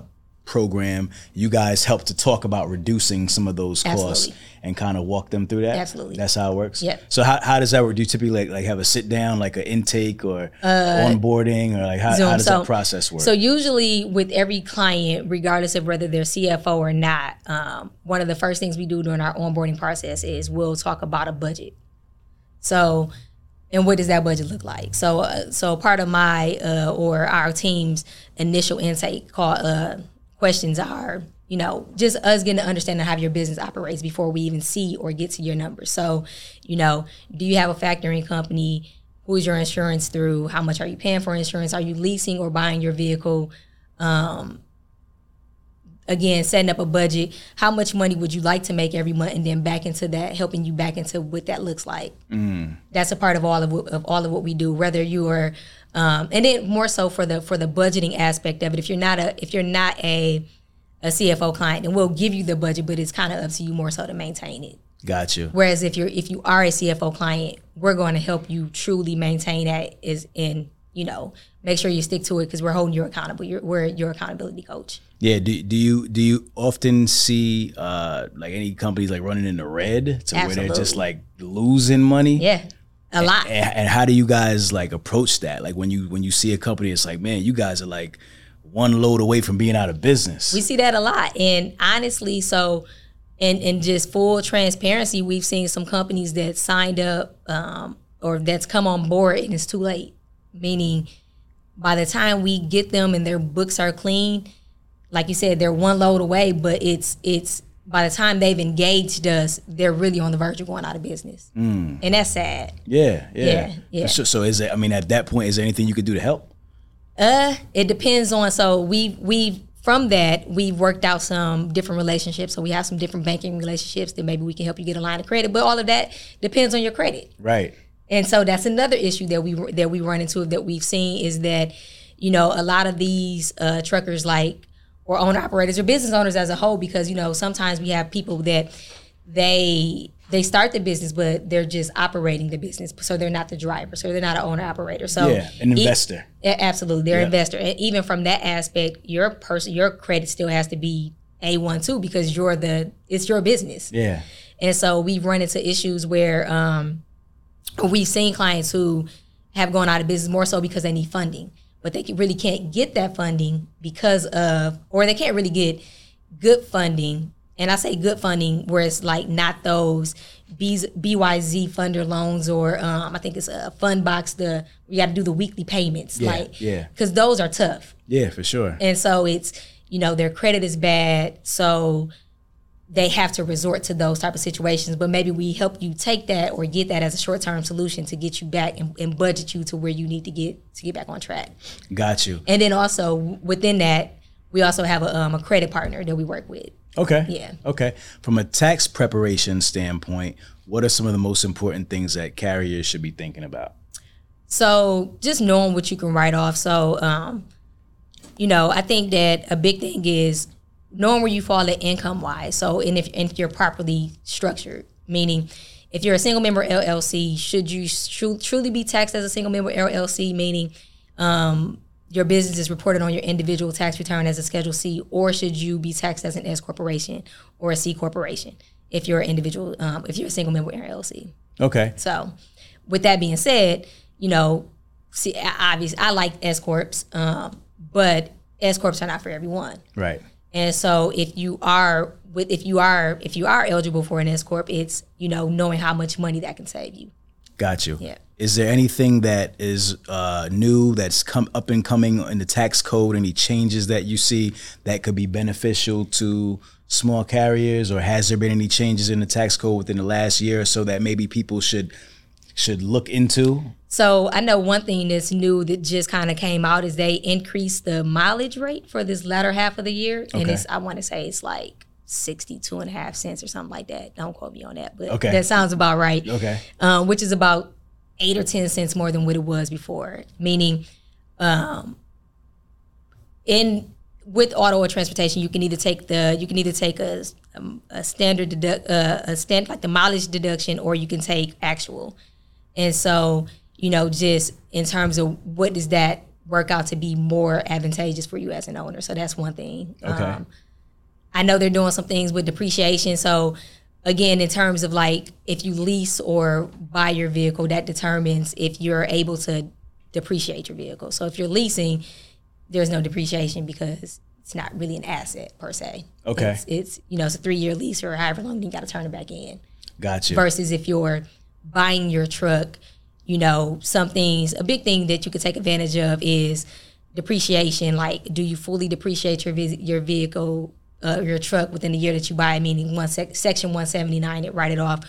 [0.49, 4.35] program, you guys help to talk about reducing some of those costs Absolutely.
[4.63, 5.77] and kind of walk them through that.
[5.77, 6.15] Absolutely.
[6.15, 6.81] That's how it works.
[6.81, 7.03] Yep.
[7.07, 7.95] So how, how does that work?
[7.95, 11.85] Do you typically like, like have a sit down, like an intake or onboarding, or
[11.85, 13.21] like how, how does So- that process work?
[13.21, 18.27] So usually with every client, regardless of whether they're CFO or not, um, one of
[18.27, 21.75] the first things we do during our onboarding process is we'll talk about a budget.
[22.59, 23.11] So,
[23.71, 24.95] and what does that budget look like?
[24.95, 28.03] So, uh, so part of my uh, or our team's
[28.35, 29.97] initial intake call uh,
[30.39, 34.41] questions are, you know, just us getting to understand how your business operates before we
[34.41, 35.91] even see or get to your numbers.
[35.91, 36.23] So,
[36.63, 38.91] you know, do you have a factoring company?
[39.25, 40.47] Who is your insurance through?
[40.47, 41.73] How much are you paying for insurance?
[41.73, 43.51] Are you leasing or buying your vehicle?
[43.99, 44.61] Um,
[46.09, 49.31] again setting up a budget how much money would you like to make every month
[49.33, 52.75] and then back into that helping you back into what that looks like mm.
[52.91, 55.27] that's a part of all of, what- of all of what we do whether you
[55.27, 55.53] are
[55.95, 58.97] um, and then more so for the for the budgeting aspect of it if you're
[58.97, 60.45] not a if you're not a
[61.01, 63.63] a CFO client then we'll give you the budget but it's kind of up to
[63.63, 65.49] you more so to maintain it Got you.
[65.53, 69.15] whereas if you're if you are a CFO client we're going to help you truly
[69.15, 72.93] maintain that is in you know make sure you stick to it because we're holding
[72.93, 75.39] you accountable you're, we're your accountability coach Yeah.
[75.39, 79.65] Do, do you do you often see uh, like any companies like running in the
[79.67, 82.37] red to where they're just like losing money?
[82.37, 82.63] yeah
[83.11, 86.21] a lot and, and how do you guys like approach that like when you when
[86.21, 88.19] you see a company it's like man you guys are like
[88.71, 91.35] one load away from being out of business We see that a lot.
[91.37, 92.85] And honestly, so
[93.39, 98.65] and and just full transparency, we've seen some companies that signed up um, or that's
[98.65, 100.13] come on board and it's too late.
[100.53, 101.07] Meaning
[101.77, 104.49] by the time we get them and their books are clean,
[105.11, 109.25] like you said, they're one load away, but it's it's by the time they've engaged
[109.25, 111.51] us, they're really on the verge of going out of business.
[111.55, 112.73] And that's sad.
[112.85, 114.07] yeah yeah, Yeah, yeah.
[114.07, 116.13] So, so is it i mean at that point is there anything you could do
[116.13, 116.53] to help
[117.17, 118.49] Uh, it depends on.
[118.51, 122.53] So we we from that we've worked out some different relationships.
[122.53, 125.01] So we have some different banking relationships that maybe we can help you get a
[125.01, 125.51] line of credit.
[125.51, 127.33] But all of that depends on your credit.
[127.39, 127.73] right
[128.09, 131.41] And so that's another issue that we that we run into that we've seen is
[131.41, 131.73] that
[132.17, 134.55] you know a lot of these uh, truckers like
[135.09, 138.11] or owner operators or business owners as a whole because you know sometimes we have
[138.11, 138.71] people that
[139.25, 142.93] they they start the business but they're just operating the business.
[143.01, 143.95] So they're not the driver.
[143.95, 145.07] So they're not an owner operator.
[145.07, 146.25] So yeah an e- investor.
[146.43, 147.27] A- Absolutely, they're Yeah.
[147.27, 151.13] an investor, and even from that aspect, your person, your credit still has to be
[151.41, 154.21] a one too because you're the it's your business, yeah.
[154.61, 157.01] And so we've run into issues where um,
[157.89, 159.07] we've seen clients who
[159.55, 161.49] have gone out of business more so because they need funding,
[161.81, 165.81] but they really can't get that funding because of, or they can't really get
[166.39, 167.33] good funding.
[167.57, 170.15] And I say good funding where it's like not those
[170.57, 174.37] B's, BYZ funder loans or um, I think it's a Fundbox.
[174.37, 176.87] The you got to do the weekly payments, Yeah, like yeah.
[176.87, 177.95] because those are tough.
[178.07, 179.51] yeah for sure And so it's,
[179.89, 181.39] you know, their credit is bad.
[181.43, 182.09] So
[182.91, 184.95] they have to resort to those type of situations.
[184.95, 188.05] But maybe we help you take that or get that as a short term solution
[188.05, 190.83] to get you back and, and budget you to where you need to get to
[190.83, 191.51] get back on track.
[191.93, 194.17] got you And then also within that,
[194.51, 196.69] we also have a, um, a credit partner that we work with.
[196.97, 197.51] okay Yeah.
[197.65, 202.35] okay from a tax preparation standpoint what are some of the most important things that
[202.35, 203.73] carriers should be thinking about
[204.47, 206.57] So just knowing what you can write off.
[206.57, 207.45] So, um,
[208.37, 210.47] you know, I think that a big thing is
[210.91, 212.55] knowing where you fall at income wise.
[212.55, 215.49] So, and if, and if you're properly structured, meaning
[215.91, 219.51] if you're a single member LLC, should you tru- truly be taxed as a single
[219.51, 220.71] member LLC, meaning
[221.17, 225.33] um, your business is reported on your individual tax return as a Schedule C, or
[225.33, 227.23] should you be taxed as an S corporation
[227.59, 228.55] or a C corporation
[228.89, 231.33] if you're an individual, um, if you're a single member LLC?
[231.59, 232.33] okay So,
[232.87, 233.85] with that being said,
[234.17, 234.69] you know,
[235.11, 239.77] see, obviously, I like S corps, um, but S corps are not for everyone.
[239.95, 240.21] right
[240.53, 244.27] And so, if you are with, if you are, if you are eligible for an
[244.27, 247.11] S corp, it's you know knowing how much money that can save you.
[247.57, 247.97] Got you.
[247.99, 248.17] Yeah.
[248.37, 252.81] Is there anything that is uh, new that's come up and coming in the tax
[252.81, 253.17] code?
[253.17, 254.53] Any changes that you see
[254.85, 259.25] that could be beneficial to small carriers, or has there been any changes in the
[259.25, 261.93] tax code within the last year or so that maybe people should
[262.59, 263.63] should look into?
[263.87, 267.13] So I know one thing that's new that just kind of came out is they
[267.15, 270.53] increased the mileage rate for this latter half of the year, and Okay.
[270.53, 273.87] it's I want to say it's like 62 and a half cents or something like
[273.87, 274.15] that.
[274.15, 275.31] Don't quote me on that, but Okay.
[275.31, 276.27] that sounds about right.
[276.27, 276.59] Okay.
[276.79, 277.73] um, which is about
[278.19, 280.25] eight or ten cents more than what it was before.
[280.37, 280.85] Meaning,
[281.39, 281.95] um,
[283.45, 283.93] in
[284.25, 287.23] with auto or transportation, you can either take the you can either take a
[287.55, 291.53] um, a standard deduct uh, a stand like the mileage deduction, or you can take
[291.61, 292.15] actual.
[292.79, 297.13] And so, you know, just in terms of what does that work out to be
[297.13, 299.01] more advantageous for you as an owner?
[299.01, 299.95] So that's one thing.
[300.01, 300.23] Okay.
[300.23, 300.47] Um,
[301.33, 303.17] I know they're doing some things with depreciation.
[303.17, 303.57] So
[304.05, 308.79] again, in terms of like if you lease or buy your vehicle, that determines if
[308.79, 309.67] you're able to
[310.13, 311.11] depreciate your vehicle.
[311.11, 312.05] So if you're leasing,
[312.69, 316.05] there's no depreciation because it's not really an asset per se.
[316.25, 316.51] Okay.
[316.51, 318.87] It's, it's you know, it's a three year lease or however long you got to
[318.87, 319.59] turn it back in.
[319.99, 320.33] Gotcha.
[320.33, 321.23] Versus if you're
[321.71, 322.77] buying your truck,
[323.25, 326.65] you know, some things, a big thing that you could take advantage of is
[327.13, 327.95] depreciation.
[327.95, 332.13] Like, do you fully depreciate your vis- your vehicle, uh, your truck within the year
[332.13, 332.55] that you buy?
[332.55, 335.01] it, Meaning, one sec- section one seventy nine, it write it off,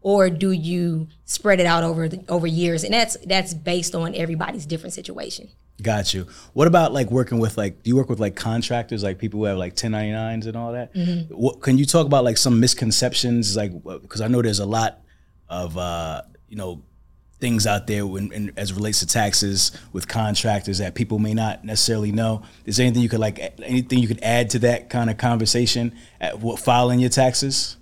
[0.00, 2.84] or do you spread it out over the, over years?
[2.84, 5.48] And that's that's based on everybody's different situation.
[5.82, 6.26] Got you.
[6.54, 7.82] What about like working with like?
[7.82, 10.94] Do you work with like contractors, like people who have like 1099s and all that?
[10.94, 11.34] Mm-hmm.
[11.34, 15.00] What, can you talk about like some misconceptions, like because I know there's a lot
[15.48, 16.82] of uh, you know
[17.38, 21.34] things out there when in, as it relates to taxes with contractors that people may
[21.34, 22.42] not necessarily know.
[22.64, 25.94] Is there anything you could like anything you could add to that kind of conversation
[26.20, 27.76] at what, filing your taxes?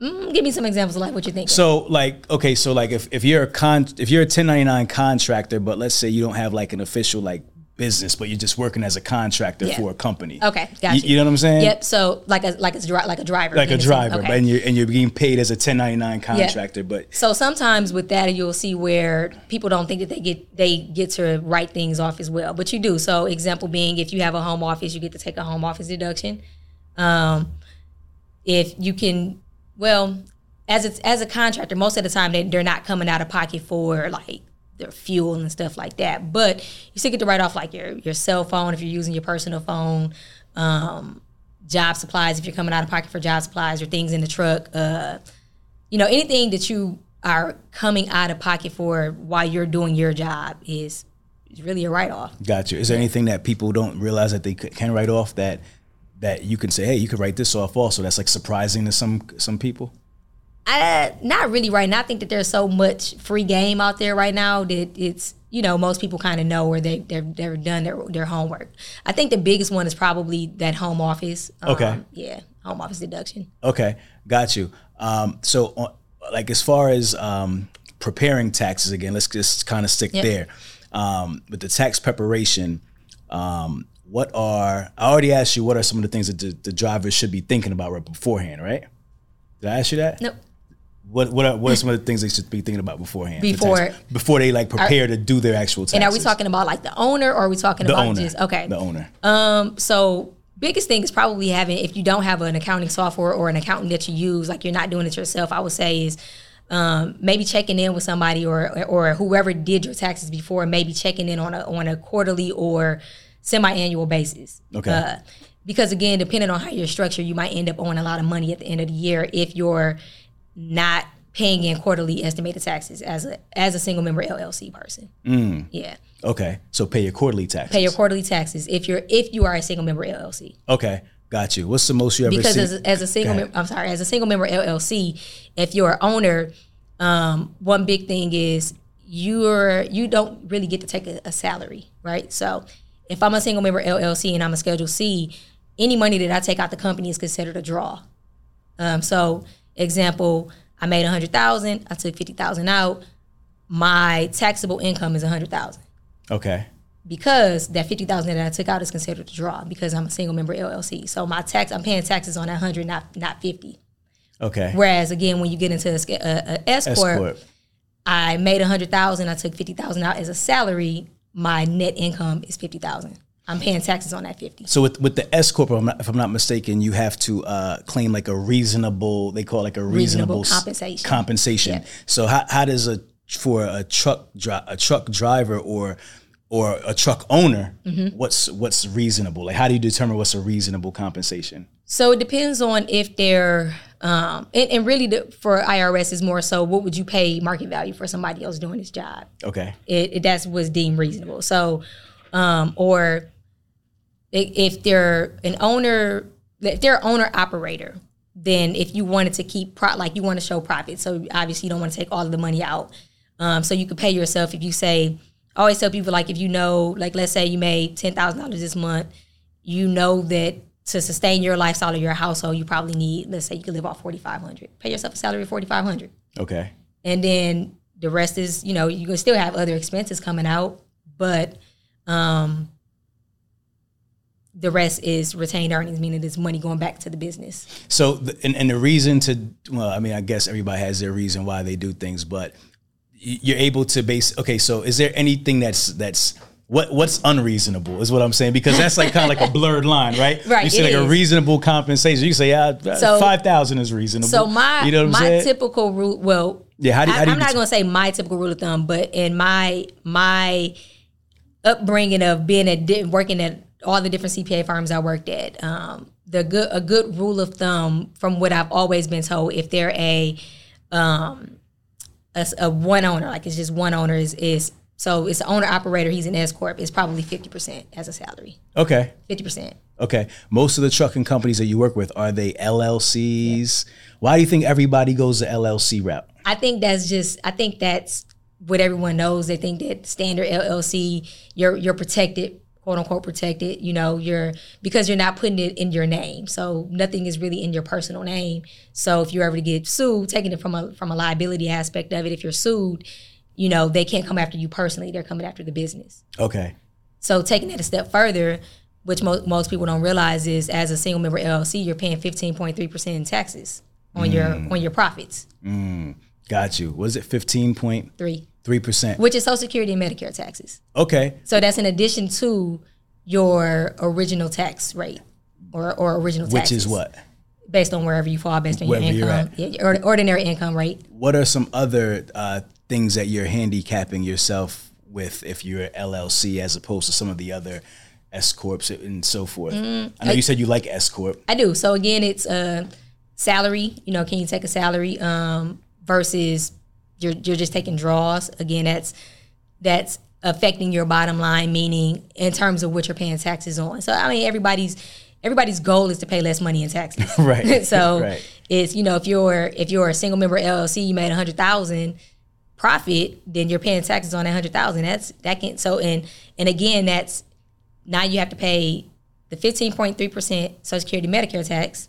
[0.00, 1.48] Mm, Give me some examples of like what you think.
[1.48, 5.58] So like okay, so like if, if you're a con if you're a 1099 contractor,
[5.58, 7.42] but let's say you don't have like an official like
[7.78, 9.76] business, but you're just working as a contractor Yeah.
[9.78, 10.38] for a company.
[10.42, 11.62] okay, got You, you know what I'm saying?
[11.62, 11.84] Yep.
[11.84, 13.56] So like a like a dri- like a driver.
[13.56, 14.26] Like a driver, Okay.
[14.26, 18.10] but and you're and you're being paid as a 1099 contractor, but So sometimes with
[18.10, 21.98] that, you'll see where people don't think that they get they get to write things
[21.98, 22.98] off as well, but you do.
[22.98, 25.64] So example being, if you have a home office, you get to take a home
[25.64, 26.42] office deduction.
[26.98, 27.52] Um,
[28.44, 29.40] if you can,
[29.76, 30.18] well,
[30.68, 33.28] as a, as a contractor, most of the time they, they're not coming out of
[33.28, 34.40] pocket for like
[34.78, 36.32] their fuel and stuff like that.
[36.32, 36.58] But
[36.92, 39.22] you still get to write off like your your cell phone if you're using your
[39.22, 40.14] personal phone.
[40.56, 41.20] Um,
[41.66, 44.26] job supplies if you're coming out of pocket for job supplies or things in the
[44.26, 44.68] truck.
[44.74, 45.18] Uh,
[45.90, 50.12] you know, anything that you are coming out of pocket for while you're doing your
[50.12, 51.04] job is,
[51.50, 52.34] is really a write off.
[52.42, 52.76] Gotcha.
[52.76, 55.60] Is there anything that people don't realize that they can write off that
[56.20, 58.02] that you can say, hey, you could write this off also?
[58.02, 59.92] That's like surprising to some some people.
[60.68, 62.00] I, not really right now.
[62.00, 65.62] I think that there's so much free game out there right now that it's you
[65.62, 68.68] know most people kind of know where they they've, they've done their their homework.
[69.06, 71.50] I think the biggest one is probably that home office.
[71.62, 72.00] Um, Okay.
[72.12, 73.50] Yeah, home office deduction.
[73.64, 74.70] Okay, got you.
[74.98, 75.88] Um, so, uh,
[76.32, 80.22] like as far as um, preparing taxes again, let's just kind of stick Yep.
[80.24, 80.46] there.
[80.92, 82.82] Um, with the tax preparation,
[83.30, 85.64] um, what are I already asked you?
[85.64, 88.04] What are some of the things that the, the drivers should be thinking about right
[88.04, 88.62] beforehand?
[88.62, 88.84] Right?
[89.60, 90.20] Did I ask you that?
[90.20, 90.34] Nope.
[91.10, 93.40] What what are, what are some of the things they should be thinking about beforehand?
[93.40, 95.94] Before- before they like prepare to do their actual taxes.
[95.94, 98.20] And are we talking about like the owner or are we talking the about owner?
[98.20, 98.66] just okay?
[98.66, 99.08] the owner.
[99.22, 103.48] Um, so biggest thing is probably having if you don't have an accounting software or
[103.48, 106.18] an accountant that you use, like you're not doing it yourself, I would say is
[106.70, 111.28] um, maybe checking in with somebody or or whoever did your taxes before, maybe checking
[111.28, 113.00] in on a on a quarterly or
[113.40, 114.60] semi-annual basis.
[114.74, 114.90] Okay.
[114.90, 115.16] Uh,
[115.64, 118.26] because again, depending on how you're structured, you might end up owing a lot of
[118.26, 119.98] money at the end of the year if you're
[120.58, 125.08] not paying in quarterly estimated taxes as a as a single member LLC person.
[125.70, 125.96] Yeah.
[126.24, 127.72] Okay, so pay your quarterly taxes.
[127.72, 130.56] Pay your quarterly taxes if you're if you are a single member LLC.
[130.68, 131.68] okay, got you.
[131.68, 134.04] What's the most you ever because as, as a single mem- I'm sorry, as a
[134.04, 135.20] single member LLC,
[135.56, 136.50] if you're an owner,
[136.98, 138.74] um, one big thing is
[139.06, 142.32] you're you don't really get to take a, a salary, right?
[142.32, 142.64] So
[143.08, 145.36] if I'm a single member LLC and I'm a Schedule C,
[145.78, 148.02] any money that I take out the company is considered a draw.
[148.80, 149.44] Um, so
[149.78, 153.02] example, I made a hundred thousand, I took fifty thousand out.
[153.68, 155.82] My taxable income is a hundred thousand
[156.30, 156.66] okay.
[157.06, 160.10] because that fifty thousand that I took out is considered a draw because I'm a
[160.10, 161.08] single member LLC.
[161.08, 163.78] So my tax, I'm paying taxes on that hundred, not not fifty.
[164.40, 164.72] Okay.
[164.74, 167.38] Whereas again, when you get into a, a, a S corp, S corp.
[168.06, 171.08] I made a hundred thousand, I took fifty thousand out as a salary.
[171.34, 173.18] My net income is fifty thousand.
[173.48, 174.66] I'm paying taxes on that fifty.
[174.66, 177.16] So with with the S corp, if I'm not, if I'm not mistaken, you have
[177.20, 179.32] to uh, claim like a reasonable.
[179.32, 181.08] They call it like a reasonable, Reasonable compensation.
[181.08, 181.72] Compensation.
[181.82, 181.84] Yeah.
[182.06, 185.96] So how, how does a for a truck dri- a truck driver or
[186.50, 188.16] or a truck owner, Mm-hmm.
[188.16, 189.46] what's what's reasonable?
[189.46, 191.66] Like how do you determine what's a reasonable compensation?
[191.84, 196.40] So it depends on if they're Um, and, and really, the, for IRS is more
[196.40, 199.24] so what would you pay market value for somebody else doing this job?
[199.42, 199.74] Okay.
[199.86, 201.42] It, it that's was deemed reasonable.
[201.42, 201.82] So,
[202.32, 203.24] um, or
[204.32, 206.26] if they're an owner,
[206.60, 207.96] if they're owner operator,
[208.34, 211.66] then if you wanted to keep pro, like you want to show profit, so obviously
[211.66, 212.92] you don't want to take all of the money out.
[213.38, 215.18] Um, so you could pay yourself if you say.
[215.56, 218.40] I always tell people like if you know, like let's say you made ten thousand
[218.40, 219.08] dollars this month,
[219.62, 220.54] you know that
[220.86, 223.84] to sustain your lifestyle or your household, you probably need, let's say you could live
[223.84, 224.68] off forty five hundred.
[224.78, 226.70] Pay yourself a salary of forty five hundred Okay.
[227.04, 230.80] and then the rest is you know you can still have other expenses coming out
[231.16, 231.58] but
[232.06, 232.68] um
[234.60, 238.36] the rest is retained earnings meaning it's money going back to the business So, the,
[238.42, 239.38] and, and the reason to,
[239.70, 242.54] well, I mean, I guess everybody has their reason why they do things, but
[243.20, 244.36] you're able to base.
[244.38, 246.34] Okay, so is there anything that's that's
[246.68, 249.84] what what's unreasonable is what I'm saying because that's like kind of like a blurred
[249.84, 250.44] line, right?
[250.46, 252.26] Right, You say like a reasonable compensation.
[252.26, 254.28] You say, yeah, uh, So- five thousand is reasonable.
[254.28, 255.44] so my you know my saying?
[255.44, 258.38] typical rule well Yeah, how do- how I, do I'm not to say my typical
[258.38, 260.74] rule of thumb but in my my
[261.64, 266.10] upbringing of being at working at all the different CPA firms I worked at, um,
[266.26, 269.90] the good a good rule of thumb from what I've always been told, if they're
[269.92, 270.36] a
[270.92, 271.58] um,
[272.34, 276.10] a, a one owner, like it's just one owner is is so it's owner operator.
[276.10, 276.80] He's an S corp.
[276.80, 278.56] It's probably fifty percent as a salary.
[278.76, 279.74] okay, Fifty percent.
[280.00, 280.26] okay.
[280.50, 283.84] Most of the trucking companies that you work with are they LLCs?
[284.18, 286.28] Why do you think everybody goes the LLC route?
[286.44, 288.26] I think that's just I think that's
[288.66, 289.46] what everyone knows.
[289.46, 293.82] They think that standard LLC, you're you're protected, quote unquote protected.
[293.82, 296.46] You know, you're because you're not putting it in your name.
[296.46, 298.62] So nothing is really in your personal name.
[298.94, 302.14] So if you're ever to get sued, taking it from a from a liability aspect
[302.14, 303.06] of it, if you're sued,
[303.56, 305.10] you know, they can't come after you personally.
[305.10, 306.24] They're coming after the business.
[306.38, 306.76] Okay,
[307.20, 308.58] So taking that a step further,
[309.02, 313.06] which mo- most people don't realize is as a single member LLC, you're paying 15.3%
[313.14, 313.82] in taxes
[314.14, 314.72] on your mm.
[314.72, 315.46] on your profits.
[315.62, 316.14] Mm.
[316.48, 316.92] got you.
[316.92, 318.16] Was it fifteen point
[318.68, 318.78] Three.
[318.80, 319.18] percent?
[319.18, 320.80] which is Social Security and Medicare taxes.
[320.94, 322.80] Okay, So that's in addition to
[323.24, 325.20] your original tax rate
[325.72, 326.84] or, or original tax which taxes.
[326.84, 327.14] is what?
[327.70, 330.74] Based on wherever you fall, based on your Wherever you're income, yeah, your ordinary income
[330.76, 331.00] rate.
[331.10, 336.76] what are some other uh, things that you're handicapping yourself with if you're LLC as
[336.76, 337.82] opposed to some of the other
[338.32, 339.74] S corps and so forth?
[339.74, 340.14] Mm-hmm.
[340.20, 341.42] I know you said you like S corp.
[341.48, 341.74] I do.
[341.74, 342.88] So again, it's a
[343.36, 343.94] salary.
[344.06, 346.72] You know, can you take a salary um, versus
[347.18, 348.50] you're you're just taking draws?
[348.60, 349.14] Again, that's
[349.80, 354.00] that's affecting your bottom line, meaning in terms of what you're paying taxes on.
[354.00, 354.96] So I mean, everybody's
[355.42, 357.30] everybody's goal is to pay less money in taxes.
[357.38, 358.48] Right, so right.
[358.68, 361.56] it's you know if you're if you're a single member LLC, you made a hundred
[361.56, 362.16] thousand
[362.76, 365.02] profit, then you're paying taxes on that hundred thousand.
[365.02, 367.44] That's that can so and and again that's
[368.06, 369.06] now you have to pay
[369.48, 372.08] the fifteen point three percent Social Security Medicare tax,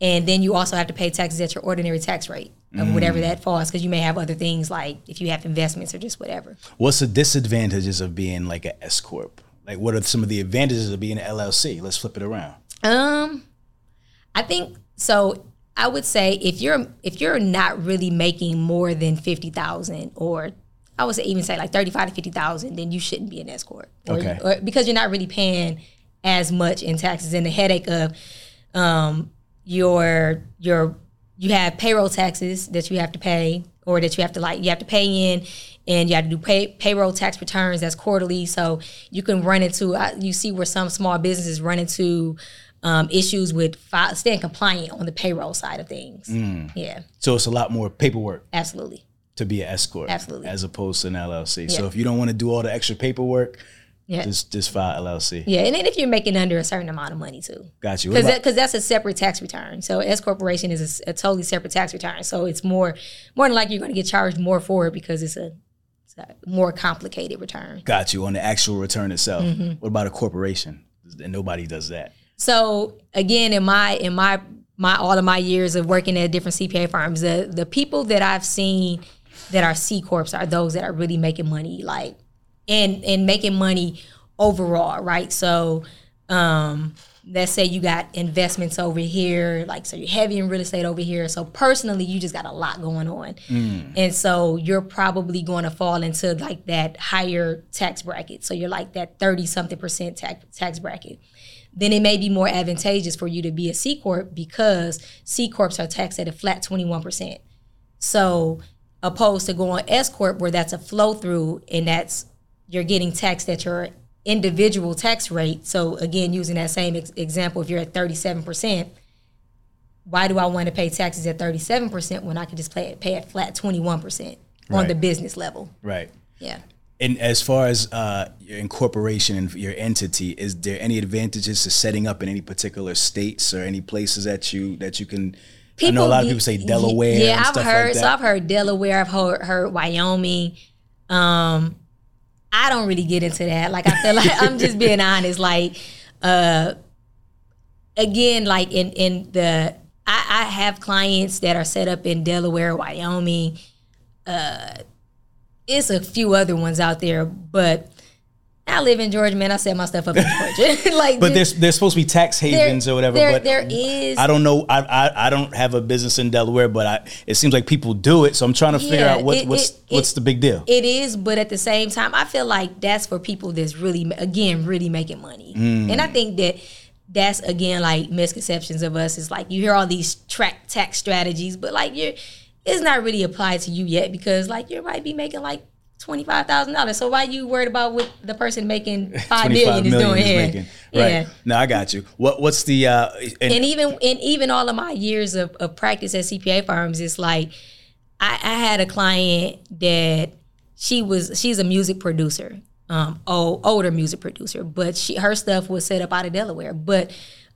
[0.00, 3.20] and then you also have to pay taxes at your ordinary tax rate of whatever
[3.20, 6.20] that falls because you may have other things like if you have investments or just
[6.20, 6.56] whatever.
[6.76, 9.40] What's the disadvantages of being like an S corp?
[9.66, 11.80] Like, what are some of the advantages of being an LLC?
[11.80, 12.54] Let's flip it around.
[12.82, 13.44] Um,
[14.34, 15.44] I think so.
[15.76, 20.50] I would say if you're if you're not really making more than fifty thousand, or
[20.98, 23.40] I would say even say like thirty five to fifty thousand, then you shouldn't be
[23.40, 23.88] an S corp.
[24.08, 24.38] Okay.
[24.42, 25.80] or because you're not really paying
[26.24, 28.12] as much in taxes and the headache of
[28.74, 29.30] um
[29.64, 30.96] your your
[31.38, 34.62] you have payroll taxes that you have to pay or that you have to like
[34.62, 35.46] you have to pay in
[35.86, 38.44] and you have to do pay, payroll tax returns that's quarterly.
[38.44, 38.80] So
[39.10, 42.36] you can run into you see where some small businesses run into
[42.82, 46.28] um, issues with fi- staying compliant on the payroll side of things.
[46.76, 47.02] Yeah.
[47.18, 49.04] So it's a lot more paperwork absolutely.
[49.36, 50.48] to be an S corp Absolutely.
[50.48, 51.70] as opposed to an LLC.
[51.70, 53.58] So if you don't want to do all the extra paperwork,
[54.08, 55.44] yeah just just file LLC.
[55.46, 58.10] yeah and then if you're making under a certain amount of money too Got you.
[58.10, 59.82] Because that, cause that's a separate tax return.
[59.82, 62.24] So S corporation is a totally separate tax return.
[62.24, 62.96] So it's more
[63.36, 65.52] more than likely you're going to get charged more for it because it's a,
[66.04, 67.82] it's a more complicated return.
[67.84, 69.44] Got you on the actual return itself.
[69.44, 69.74] Mm-hmm.
[69.74, 70.84] What about a corporation?
[71.22, 72.14] And nobody does that.
[72.36, 74.40] So again, in my in my
[74.76, 78.22] my all of my years of working at different CPA firms, the the people that
[78.22, 79.04] I've seen
[79.50, 82.16] that are C corps are those that are really making money, like
[82.68, 84.00] and and making money
[84.38, 85.32] overall, right?
[85.32, 85.84] So
[86.28, 86.94] um
[87.30, 91.02] let's say you got investments over here, like so you're heavy in real estate over
[91.02, 91.28] here.
[91.28, 93.34] So personally, you just got a lot going on.
[93.96, 98.44] And so you're probably going to fall into like that higher tax bracket.
[98.44, 101.18] So you're like that 30 something percent tax tax bracket
[101.78, 105.48] then it may be more advantageous for you to be a C corp because C
[105.48, 107.38] corps are taxed at a flat 21%.
[108.00, 108.60] So
[109.02, 112.26] opposed to going S corp where that's a flow through and that's
[112.68, 113.88] you're getting taxed at your
[114.24, 115.66] individual tax rate.
[115.66, 118.88] So again, using that same ex- example, if you're at 37%,
[120.04, 123.14] why do I want to pay taxes at 37% when I could just pay, pay
[123.14, 124.36] it flat 21%
[124.70, 124.88] on Right.
[124.88, 125.70] the business level?
[125.82, 126.10] Right.
[126.38, 126.58] Yeah.
[127.00, 131.70] And as far as uh, your incorporation and your entity, is there any advantages to
[131.70, 135.36] setting up in any particular states or any places that you that you can?
[135.80, 137.16] I know a lot of people say Delaware.
[137.20, 137.84] Yeah, and I've stuff heard.
[137.84, 138.00] Like that.
[138.00, 139.00] So I've heard Delaware.
[139.00, 140.56] I've heard, heard Wyoming.
[141.08, 141.76] Um,
[142.52, 143.70] I don't really get into that.
[143.70, 145.38] Like I feel like I'm just being honest.
[145.38, 145.76] Like,
[146.22, 146.74] uh,
[147.96, 149.74] again, like in in the
[150.06, 153.58] I, I have clients that are set up in Delaware, Wyoming.
[154.26, 154.78] Uh,
[155.66, 157.92] it's a few other ones out there, but
[158.68, 159.50] I live in Georgia, man.
[159.50, 160.24] I set my stuff up in
[160.56, 160.90] Georgia.
[160.96, 163.16] like, But there's there's supposed to be tax there- havens or whatever.
[163.16, 164.18] There, but there is.
[164.18, 164.64] I don't know.
[164.68, 167.94] I, I I don't have a business in Delaware, but I it seems like people
[167.94, 168.36] do it.
[168.36, 170.64] So I'm trying to figure out what, it- what's it- what's the big deal.
[170.66, 174.10] It is, but at the same time, I feel like that's for people that's really,
[174.18, 175.54] again, really making money.
[175.56, 175.90] Mm.
[175.90, 176.56] And I think that
[177.10, 179.16] that's again like misconceptions of us.
[179.18, 182.12] Is like you hear all these track tax strategies, but like you're,
[182.66, 185.64] it's not really applied to you yet because like you might be making like
[185.98, 186.96] twenty five thousand dollars.
[186.96, 190.26] So why you worried about what the person making five 25 million is doing is
[190.26, 190.46] here?
[190.46, 190.60] making.
[190.94, 191.08] Right.
[191.08, 191.28] Yeah.
[191.44, 192.04] No, I got you.
[192.16, 195.76] What what's the uh and, and even and even all of my years of, of
[195.76, 197.50] practice at CPA firms, it's like
[198.20, 200.30] I, I had a client that
[200.76, 205.68] she was she's a music producer, um, old, older music producer, but she her stuff
[205.68, 206.72] was set up out of Delaware.
[206.72, 207.10] But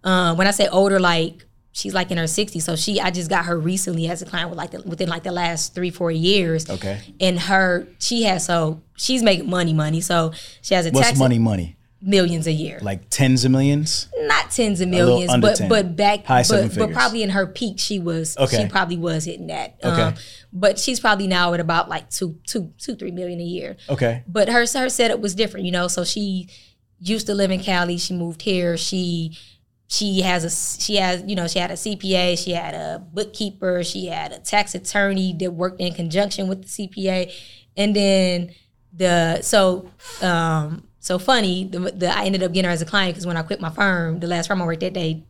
[0.05, 3.29] um, when I say older, like she's like in her 60s, so she I just
[3.31, 6.11] got her recently as a client with like the, within like the last three four
[6.11, 6.68] years.
[6.70, 7.01] Okay.
[7.20, 11.18] and her she has so she's making money money, so she has a what's tax
[11.18, 11.77] money money?
[12.05, 14.09] millions a year Like tens of millions?
[14.23, 15.68] not tens of millions, but 10.
[15.68, 18.62] but back, High but, but probably in her peak, she was Okay.
[18.64, 19.77] she probably was hitting that.
[19.85, 20.03] Okay.
[20.03, 20.14] Um,
[20.53, 23.77] but she's probably now at about like two two two three million a year.
[23.89, 24.25] Okay.
[24.27, 25.87] But her her setup was different, you know.
[25.87, 26.49] So she
[26.99, 27.99] used to live in Cali.
[27.99, 28.77] She moved here.
[28.77, 29.39] She
[29.93, 32.43] she has a she has you know she had a CPA.
[32.43, 33.84] She had a bookkeeper.
[33.84, 37.30] She had a tax attorney that worked in conjunction with the CPA,
[37.76, 38.55] and then
[38.95, 39.90] the so
[40.22, 43.36] um so funny the, the I ended up getting her as a client because when
[43.36, 45.24] I quit my firm, the last firm I worked at, they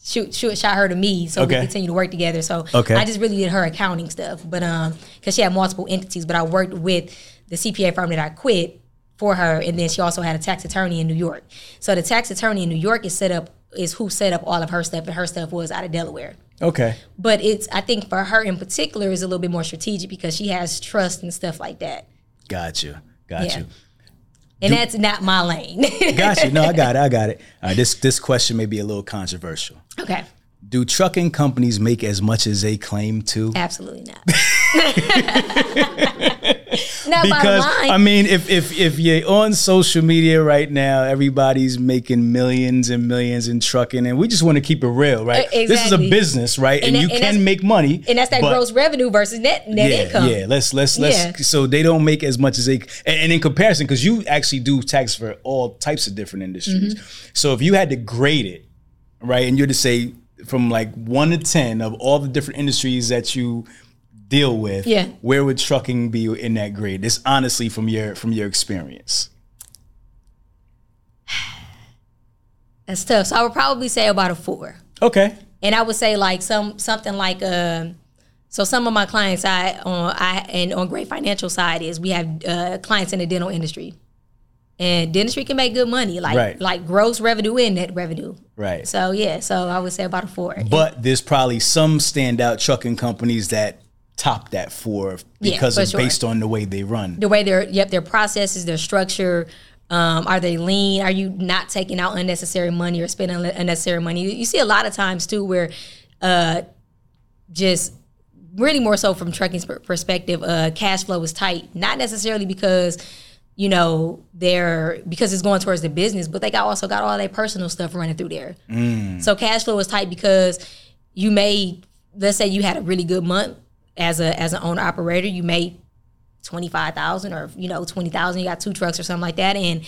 [0.00, 1.56] shoot, shoot shot her to me so Okay.
[1.56, 2.42] we continue to work together.
[2.42, 2.94] So Okay.
[2.94, 6.36] I just really did her accounting stuff, but um because she had multiple entities, but
[6.36, 7.12] I worked with
[7.48, 8.80] the CPA firm that I quit
[9.16, 11.42] for her, and then she also had a tax attorney in New York.
[11.80, 14.62] So the tax attorney in New York is set up is who set up all
[14.62, 16.34] of her stuff, and her stuff was out of Delaware.
[16.62, 16.96] Okay.
[17.18, 20.34] But it's I think for her in particular is a little bit more strategic because
[20.36, 22.08] she has trust and stuff like that,
[22.48, 22.96] Got you.
[23.28, 23.58] Got Yeah.
[23.58, 23.66] you.
[24.62, 25.82] and that's not my lane.
[26.16, 26.50] Got you.
[26.50, 26.98] No, I got it.
[27.00, 27.40] I got it.
[27.62, 29.76] All right, this this question may be a little controversial.
[30.00, 30.24] okay,
[30.66, 33.52] Do trucking companies make as much as they claim to?
[33.54, 34.22] absolutely not.
[37.08, 37.64] not Because.
[37.66, 43.06] I mean, if if if you're on social media right now, everybody's making millions and
[43.06, 45.46] millions in trucking, and we just want to keep it real, right?
[45.54, 46.82] E- This is a business, right?
[46.82, 49.68] And, And you and can make money, and that's that but- gross revenue versus net
[49.68, 50.28] net yeah, income.
[50.28, 51.16] Yeah, let's let's let's.
[51.16, 51.32] Yeah.
[51.36, 54.60] So they don't make as much as they, and, and in comparison, because you actually
[54.60, 56.94] do tax for all types of different industries.
[56.94, 57.30] Mm-hmm.
[57.34, 58.64] So if you had to grade it,
[59.20, 60.14] right, and you're to say
[60.44, 63.64] from like one to ten of all the different industries that you
[64.28, 65.06] deal with, Yeah.
[65.20, 67.02] where would trucking be in that grade?
[67.02, 69.30] This honestly from your from your experience.
[72.86, 73.28] That's tough.
[73.28, 74.76] So I would probably say about a four.
[75.02, 75.36] Okay.
[75.62, 77.96] and I would say like some something like um
[78.48, 82.10] so some of my clients I on I and on Gray Financial side is we
[82.10, 83.94] have uh, clients in the dental industry,
[84.78, 86.60] and dentistry can make good money like Right.
[86.60, 88.34] like gross revenue and net revenue.
[88.56, 88.86] Right.
[88.88, 90.56] So yeah, so I would say about a four.
[90.70, 93.82] But there's probably some standout trucking companies that
[94.16, 94.72] top that
[95.40, 96.00] Yeah, because for of sure.
[96.00, 97.20] based on the way they run.
[97.20, 99.46] the way their yep their processes, their structure.
[99.88, 101.02] Um, are they lean?
[101.02, 104.22] Are you not taking out unnecessary money or spending unnecessary money?
[104.22, 105.70] You, you see a lot of times too where
[106.20, 106.62] uh,
[107.52, 107.92] just
[108.56, 111.72] really more so from trucking's perspective, uh, cash flow is tight.
[111.74, 112.98] Not necessarily because
[113.54, 117.16] you know they're because it's going towards the business, but they got also got all
[117.16, 118.56] their personal stuff running through there.
[119.20, 120.58] So cash flow is tight because
[121.14, 121.80] you may
[122.18, 123.56] let's say you had a really good month
[123.96, 125.80] as a as an owner operator, you made
[126.42, 128.40] twenty five thousand or you know twenty thousand.
[128.42, 129.86] You got two trucks or something like that, and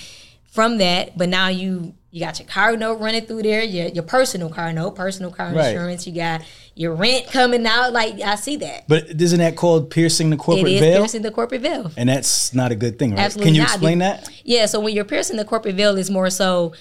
[0.50, 4.02] from that, but now you you got your car note running through there, your your
[4.02, 5.68] personal car note, personal car Right.
[5.68, 6.06] insurance.
[6.06, 6.42] You got
[6.74, 7.92] your rent coming out.
[7.92, 8.88] Like I see that.
[8.88, 11.00] But isn't that called piercing the corporate is veil?
[11.00, 11.92] piercing the corporate veil.
[11.96, 13.20] And that's not a good thing, right?
[13.20, 13.70] Absolutely Can you not.
[13.70, 14.28] explain that?
[14.42, 16.72] Yeah, so when you're piercing the corporate veil, is more so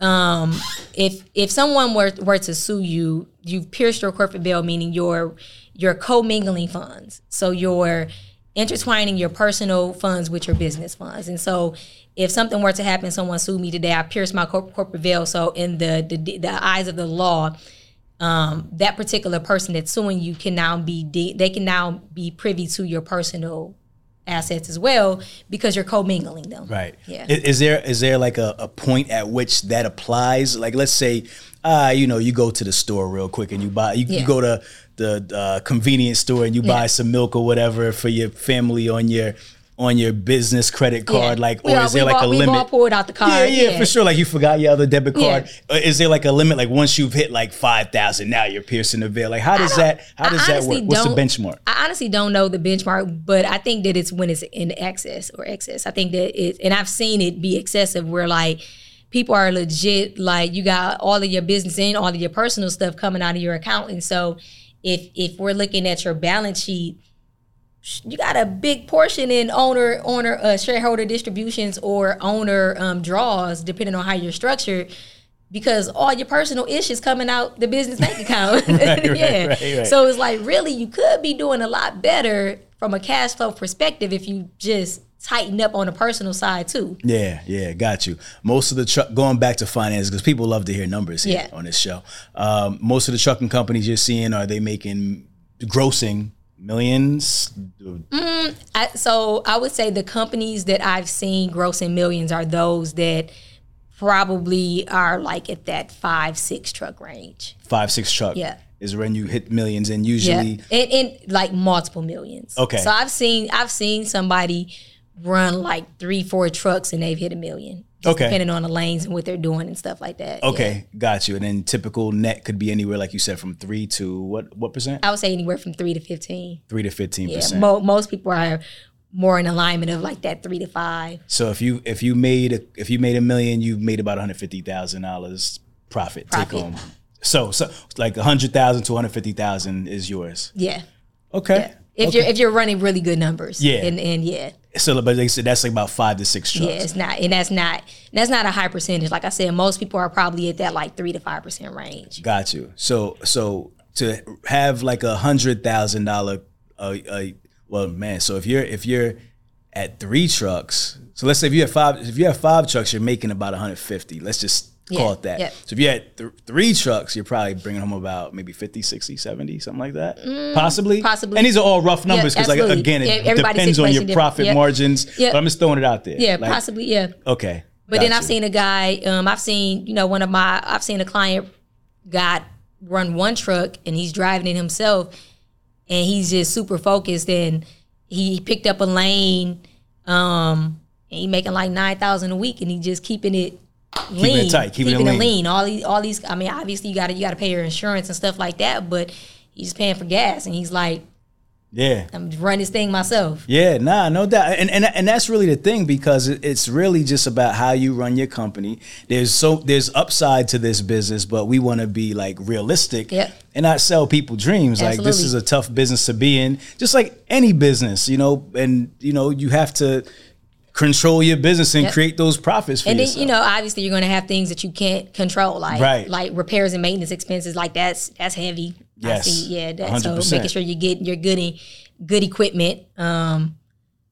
[0.00, 0.54] um,
[0.92, 5.34] if if someone were were to sue you, you've pierced your corporate veil, meaning you're
[5.74, 7.22] you're commingling funds.
[7.28, 8.08] So you're
[8.54, 11.28] intertwining your personal funds with your business funds.
[11.28, 11.74] And so
[12.16, 15.26] if something were to happen, someone sued me today, I pierced my corp- corporate veil.
[15.26, 17.56] So in the the, the eyes of the law,
[18.20, 22.30] um, that particular person that's suing you can now be de- they can now be
[22.30, 23.74] privy to your personal
[24.26, 25.20] assets as well
[25.50, 26.66] because you're commingling them.
[26.66, 26.94] Right.
[27.06, 27.26] Yeah.
[27.28, 30.56] Is, is there is there like a, a point at which that applies?
[30.56, 31.24] Like, let's say,
[31.64, 34.20] uh, you know, you go to the store real quick and you buy, you, Yeah.
[34.20, 34.62] you go to
[34.96, 39.08] the uh, convenience store and you buy some milk or whatever for your family on
[39.08, 39.34] your
[39.76, 41.36] on your business credit card.
[41.38, 41.42] Yeah.
[41.42, 42.54] Like, or all- is there like all- a we've limit?
[42.54, 43.78] all pulled out the card, Yeah, yeah, yeah.
[43.78, 44.04] for sure.
[44.04, 45.48] Like you forgot your other debit card.
[45.68, 45.76] Yeah.
[45.76, 46.56] Uh, Is there like a limit?
[46.58, 49.30] Like once you've hit like five thousand, now you're piercing the veil.
[49.30, 50.02] Like how does that?
[50.14, 50.84] How does that work?
[50.84, 51.58] What's the benchmark?
[51.66, 55.30] I honestly don't know the benchmark, but I think that it's when it's in excess
[55.36, 55.86] or excess.
[55.86, 58.60] I think that it, and I've seen it be excessive where like
[59.10, 62.70] people are legit, like you got all of your business and all of your personal
[62.70, 63.90] stuff coming out of your account.
[63.90, 64.36] And so
[64.84, 66.98] if if we're looking at your balance sheet,
[68.04, 73.64] you got a big portion in owner owner uh, shareholder distributions or owner um, draws,
[73.64, 74.94] depending on how you're structured.
[75.50, 79.46] Because all your personal issues coming out the business bank account, right, yeah.
[79.46, 79.86] right, right.
[79.86, 83.52] So it's like really, you could be doing a lot better from a cash flow
[83.52, 86.96] perspective if you just tighten up on the personal side too.
[87.02, 88.18] Yeah, yeah, got you.
[88.42, 91.46] Most of the truck going back to finance because people love to hear numbers here
[91.50, 91.56] Yeah.
[91.56, 92.02] on this show.
[92.34, 95.26] Um, most of the trucking companies you're seeing are they making
[95.62, 97.50] grossing millions?
[98.74, 103.30] I, so I would say the companies that I've seen grossing millions are those that
[103.98, 107.56] probably are like at that five six truck range.
[107.66, 108.36] Five, six truck.
[108.36, 108.58] Yeah.
[108.80, 112.54] is when you hit millions, and Yeah, usually and, and like multiple millions.
[112.58, 112.78] Okay.
[112.78, 114.74] So I've seen I've seen somebody
[115.22, 117.84] run like three four trucks and they've hit a million.
[118.06, 118.24] Okay.
[118.24, 120.40] Depending on the lanes and what they're doing and stuff like that.
[120.42, 120.48] Yeah.
[120.50, 121.36] okay, got you.
[121.36, 124.54] And then typical net could be anywhere, like you said, from three to what?
[124.56, 125.04] What percent?
[125.04, 126.60] I would say anywhere from three to fifteen.
[126.68, 127.60] Three to fifteen Yeah, percent.
[127.60, 128.60] mo- most people are
[129.10, 131.20] more in alignment of like that three to five.
[131.28, 134.18] So if you if you made a, if you made a million, you made about
[134.18, 136.76] one hundred fifty thousand dollars profit, take home.
[137.22, 140.52] So so like a hundred thousand to one hundred fifty thousand is yours.
[140.54, 140.82] Yeah.
[141.32, 141.72] Okay.
[141.94, 142.18] If okay.
[142.18, 143.64] you're if you're running really good numbers.
[143.64, 143.86] Yeah.
[143.86, 144.50] And and yeah.
[144.76, 146.66] So, but they said that's like about five to six trucks.
[146.66, 149.10] Yeah, it's not and that's not that's not a high percentage.
[149.10, 152.22] Like I said, most people are probably at that like three to five percent range.
[152.22, 152.72] Got you.
[152.74, 156.40] So, so to have like a hundred thousand dollar,
[156.78, 156.96] uh,
[157.68, 158.20] well, man.
[158.20, 159.14] So if you're if you're
[159.72, 162.92] at three trucks, so let's say if you have five, if you have five trucks,
[162.92, 164.20] you're making about 150.
[164.20, 165.40] Let's just call it that.
[165.40, 165.48] yeah.
[165.48, 169.16] So if you had th- three trucks, you're probably bringing home about maybe 50, 60,
[169.16, 170.16] 70, something like that.
[170.54, 171.00] possibly.
[171.00, 171.38] Mm, possibly.
[171.38, 174.46] And these are all rough numbers because, like, again, it Yeah, depends on your profit
[174.46, 174.54] Yep.
[174.54, 175.06] margins.
[175.18, 176.16] But I'm just throwing it out there.
[176.18, 177.08] Yeah, Like, possibly, yeah.
[177.26, 177.64] Okay.
[177.88, 180.62] But then Got I've seen a guy, um, I've seen, you know, one of my,
[180.64, 181.48] I've seen a client
[182.08, 182.42] got
[182.82, 185.14] run one truck and he's driving it himself
[185.88, 187.64] and he's just super focused and
[188.06, 189.60] he picked up a lane
[190.06, 190.80] um,
[191.10, 193.58] and he making like 9000 a week and he just keeping it
[194.10, 194.46] lean.
[194.46, 195.18] it tight, keeping it it lean.
[195.18, 195.46] lean.
[195.46, 198.16] All these, all these, I mean, obviously you gotta, you gotta pay your insurance and
[198.16, 199.10] stuff like that, but
[199.52, 201.02] he's paying for gas and he's like,
[201.72, 202.06] Yeah.
[202.12, 203.44] I'm running this thing myself.
[203.48, 207.26] Yeah, nah, no doubt, and and and that's really the thing because it's really just
[207.26, 208.78] about how you run your company.
[209.08, 213.32] There's so there's upside to this business, but we want to be like realistic Yep.
[213.56, 214.80] and not sell people dreams.
[214.80, 218.46] Like this is a tough business to be in, just like any business, you know.
[218.54, 220.04] And you know you have to
[220.74, 221.92] control your business and Yep.
[221.92, 224.62] create those profits for And then you know, obviously, you're going to have things that
[224.64, 226.08] you can't control, like Right.
[226.08, 227.54] like repairs and maintenance expenses.
[227.56, 228.74] Like that's that's heavy.
[228.98, 229.26] Yes.
[229.26, 229.54] I see.
[229.56, 229.72] Yeah.
[229.72, 230.32] That, so 100%.
[230.32, 231.58] making sure you get your good
[232.04, 232.82] good equipment.
[232.98, 233.56] Um,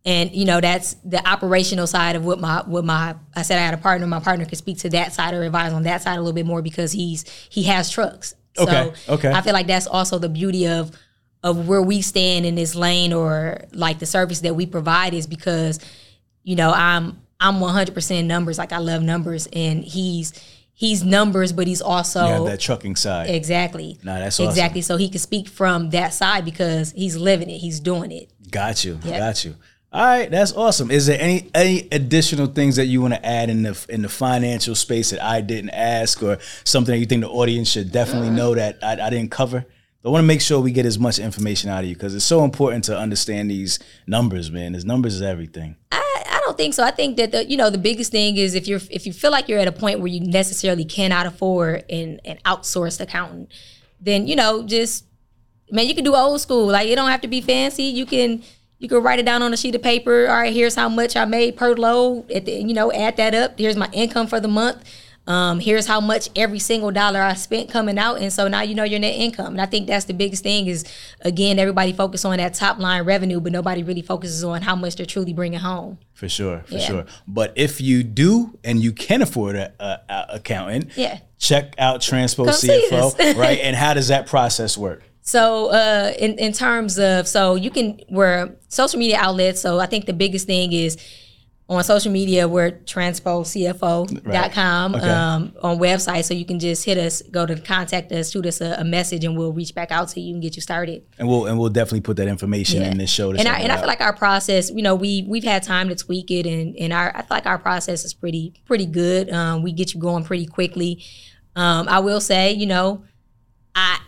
[0.05, 3.63] and you know that's the operational side of what my what my I said I
[3.63, 4.07] had a partner.
[4.07, 6.47] My partner could speak to that side or advise on that side a little bit
[6.47, 8.35] more because he's he has trucks.
[8.59, 9.31] Okay, So okay.
[9.33, 10.91] I feel like that's also the beauty of
[11.43, 15.27] of where we stand in this lane or like the service that we provide is
[15.27, 15.79] because
[16.43, 20.33] you know i'm i'm 100% numbers like i love numbers and he's
[20.75, 23.31] he's numbers but he's also that trucking side.
[23.31, 24.51] exactly Nah, that's awesome.
[24.51, 28.33] exactly so he can speak from that side because he's living it he's doing it
[28.53, 29.01] Got you.
[29.03, 29.19] Yeah.
[29.19, 29.57] Got you.
[29.93, 30.91] All right, that's awesome.
[30.91, 34.09] Is there any any additional things that you want to add in the in the
[34.09, 38.29] financial space that I didn't ask, or something that you think the audience should definitely
[38.29, 38.37] mm-hmm.
[38.37, 39.67] know that I, I didn't cover?
[40.05, 42.25] I want to make sure we get as much information out of you because it's
[42.25, 44.73] so important to understand these numbers, man.
[44.73, 45.77] These numbers is everything.
[45.93, 46.85] I don't think so.
[46.85, 49.31] I think that the you know the biggest thing is if you're if you feel
[49.31, 53.51] like you're at a point where you necessarily cannot afford an an outsourced accountant,
[54.01, 55.05] then you know just
[55.71, 56.67] man you can do old school.
[56.67, 57.85] Like it don't have to be fancy.
[57.85, 58.43] You can
[58.79, 60.27] you can write it down on a sheet of paper.
[60.29, 62.31] All right, here's how much I made per load.
[62.31, 63.59] At the, you know, add that up.
[63.59, 64.85] Here's my income for the month.
[65.27, 68.75] Um, here's how much every single dollar I spent coming out, and so now you
[68.75, 69.53] know your net income.
[69.55, 70.85] And I think that's the biggest thing is
[71.21, 74.97] again everybody focus on that top line revenue, but nobody really focuses on how much
[74.97, 75.99] they're truly bringing home.
[76.15, 76.81] For sure, for Yeah.
[76.87, 77.05] sure.
[77.29, 81.19] But if you do and you can afford a, a, a accountant, Yeah.
[81.39, 83.61] check out Transpo Come CFO, right?
[83.61, 85.05] And how does that process work?
[85.25, 89.61] So uh, in in terms of so you can we're social media outlets.
[89.61, 90.97] So I think the biggest thing is
[91.69, 94.53] on social media we're transpocfo.com Right.
[95.03, 95.09] Okay.
[95.09, 96.25] um, on website.
[96.25, 99.25] So you can just hit us, go to contact us, shoot us a, a message,
[99.25, 101.03] and we'll reach back out to you and get you started.
[101.19, 103.33] And we'll and we'll definitely put that information in this show.
[103.33, 105.89] To and I, and I feel like our process, you know, we we've had time
[105.89, 109.31] to tweak it, and and our I feel like our process is pretty pretty good.
[109.31, 111.03] Um, we get you going pretty quickly.
[111.57, 113.05] Um, I will say, you know,
[113.75, 113.99] I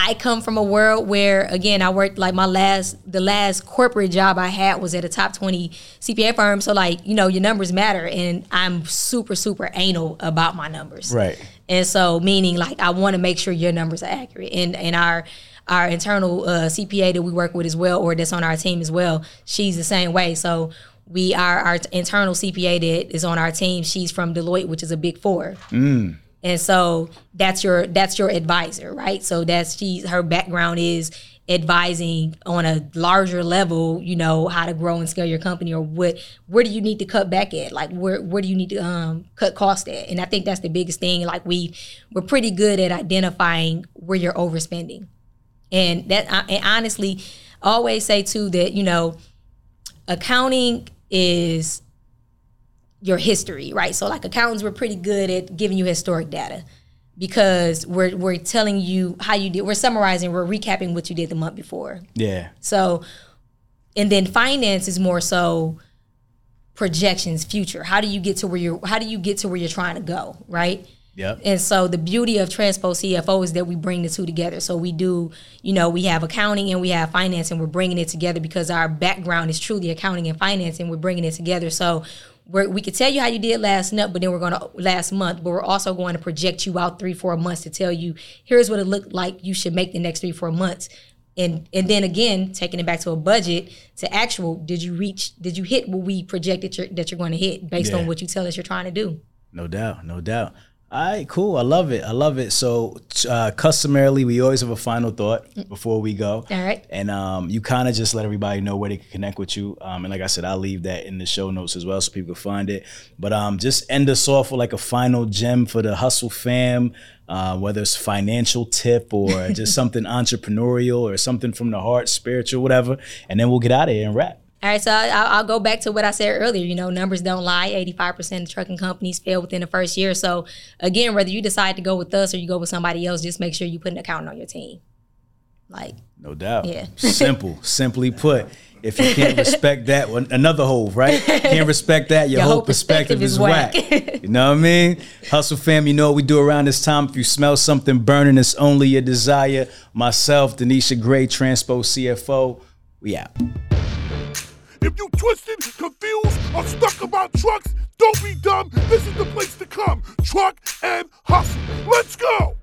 [0.00, 4.12] I come from a world where again I worked like my last the last corporate
[4.12, 5.70] job I had was at a top 20
[6.00, 6.60] CPA firm.
[6.60, 11.12] So like you know your numbers matter and I'm super super anal about my numbers.
[11.12, 11.36] Right.
[11.68, 14.94] and so meaning like I want to make sure your numbers are accurate and and
[14.94, 15.24] our
[15.66, 18.80] our internal uh, CPA that we work with as well or that's on our team
[18.80, 20.36] as well she's the same way.
[20.36, 20.70] So
[21.08, 23.82] we are our internal CPA that is on our team.
[23.82, 25.56] She's from Deloitte which is a big 4
[26.42, 29.22] and so that's your that's your advisor right?
[29.22, 31.10] So that's she her background is
[31.48, 35.80] advising on a larger level you know how to grow and scale your company or
[35.80, 37.72] what where do you need to cut back at?
[37.72, 40.08] Like where where do you need to um, cut cost at?
[40.08, 41.24] And i think that's the biggest thing.
[41.24, 41.74] Like we
[42.12, 45.08] we're pretty good at identifying where you're overspending.
[45.72, 47.20] And that and honestly
[47.62, 49.16] always say too that you know
[50.06, 51.82] accounting is
[53.00, 53.94] your history, right?
[53.94, 56.64] So like accountants, we're pretty good at giving you historic data
[57.16, 59.62] because we're we're telling you how you did.
[59.62, 62.00] We're summarizing, we're recapping what you did the month before.
[62.14, 62.48] Yeah.
[62.60, 63.02] So,
[63.96, 65.78] and then finance is more so
[66.74, 67.82] projections, future.
[67.82, 68.80] How do you get to where you're?
[68.86, 70.86] How do you get to where you're trying to go, right?
[71.16, 71.40] Yep.
[71.44, 74.60] And so the beauty of Transpo CFO is that we bring the two together.
[74.60, 75.32] So we do,
[75.62, 78.70] you know, we have accounting and we have finance, and we're bringing it together because
[78.70, 81.70] our background is truly accounting and finance, and we're bringing it together.
[81.70, 82.04] So
[82.48, 84.70] we're, we could tell you how you did last month, but then we're going to
[84.74, 87.92] last month, but we're also going to project you out three, four months to tell
[87.92, 90.88] you here's what it looked like you should make the next three, four months.
[91.36, 95.36] And, and then again, taking it back to a budget to actual, did you reach,
[95.36, 97.98] did you hit what we projected you're, that you're going to hit based Yeah.
[97.98, 99.20] on what you tell us you're trying to do?
[99.52, 100.54] No doubt, no doubt.
[100.90, 101.58] All right, cool.
[101.58, 102.02] I love it.
[102.02, 102.50] I love it.
[102.50, 102.96] So,
[103.28, 106.46] uh, customarily, we always have a final thought before we go.
[106.50, 106.82] All right.
[106.88, 109.76] And um, you kind of just let everybody know where they can connect with you.
[109.82, 112.10] Um, and like I said, I'll leave that in the show notes as well so
[112.10, 112.86] people can find it.
[113.18, 116.94] But um, just end us off with like a final gem for the Hustle fam,
[117.28, 122.62] uh, whether it's financial tip or just something entrepreneurial or something from the heart, spiritual,
[122.62, 122.96] whatever.
[123.28, 124.40] And then we'll get out of here and wrap.
[124.60, 126.64] All right, so I- I'll, I'll go back to what I said earlier.
[126.64, 127.68] You know, numbers don't lie.
[127.68, 130.14] Eighty-five percent of trucking companies fail within the first year.
[130.14, 130.46] So
[130.80, 133.38] again, whether you decide to go with us or you go with somebody else, just
[133.40, 134.80] make sure you put an accountant on your team.
[135.68, 136.64] Like, No doubt.
[136.64, 136.86] Yeah.
[136.96, 137.58] Simple.
[137.62, 138.46] Simply put.
[138.82, 141.20] If you can't respect that, well, another hole, right?
[141.20, 143.74] Can't respect that, your, Your whole perspective, perspective is is whack.
[143.74, 144.22] whack.
[144.22, 145.02] you know what I mean?
[145.28, 147.06] Hustle fam, you know what we do around this time.
[147.06, 149.66] If you smell something burning, it's only your desire.
[149.92, 152.62] Myself, Denisha Gray, Transpo CFO,
[153.00, 153.32] we out.
[154.80, 158.70] If you twisted, confused, or stuck about trucks, don't be dumb.
[158.88, 160.02] This is the place to come.
[160.22, 161.60] Truck and hustle.
[161.86, 162.57] Let's go.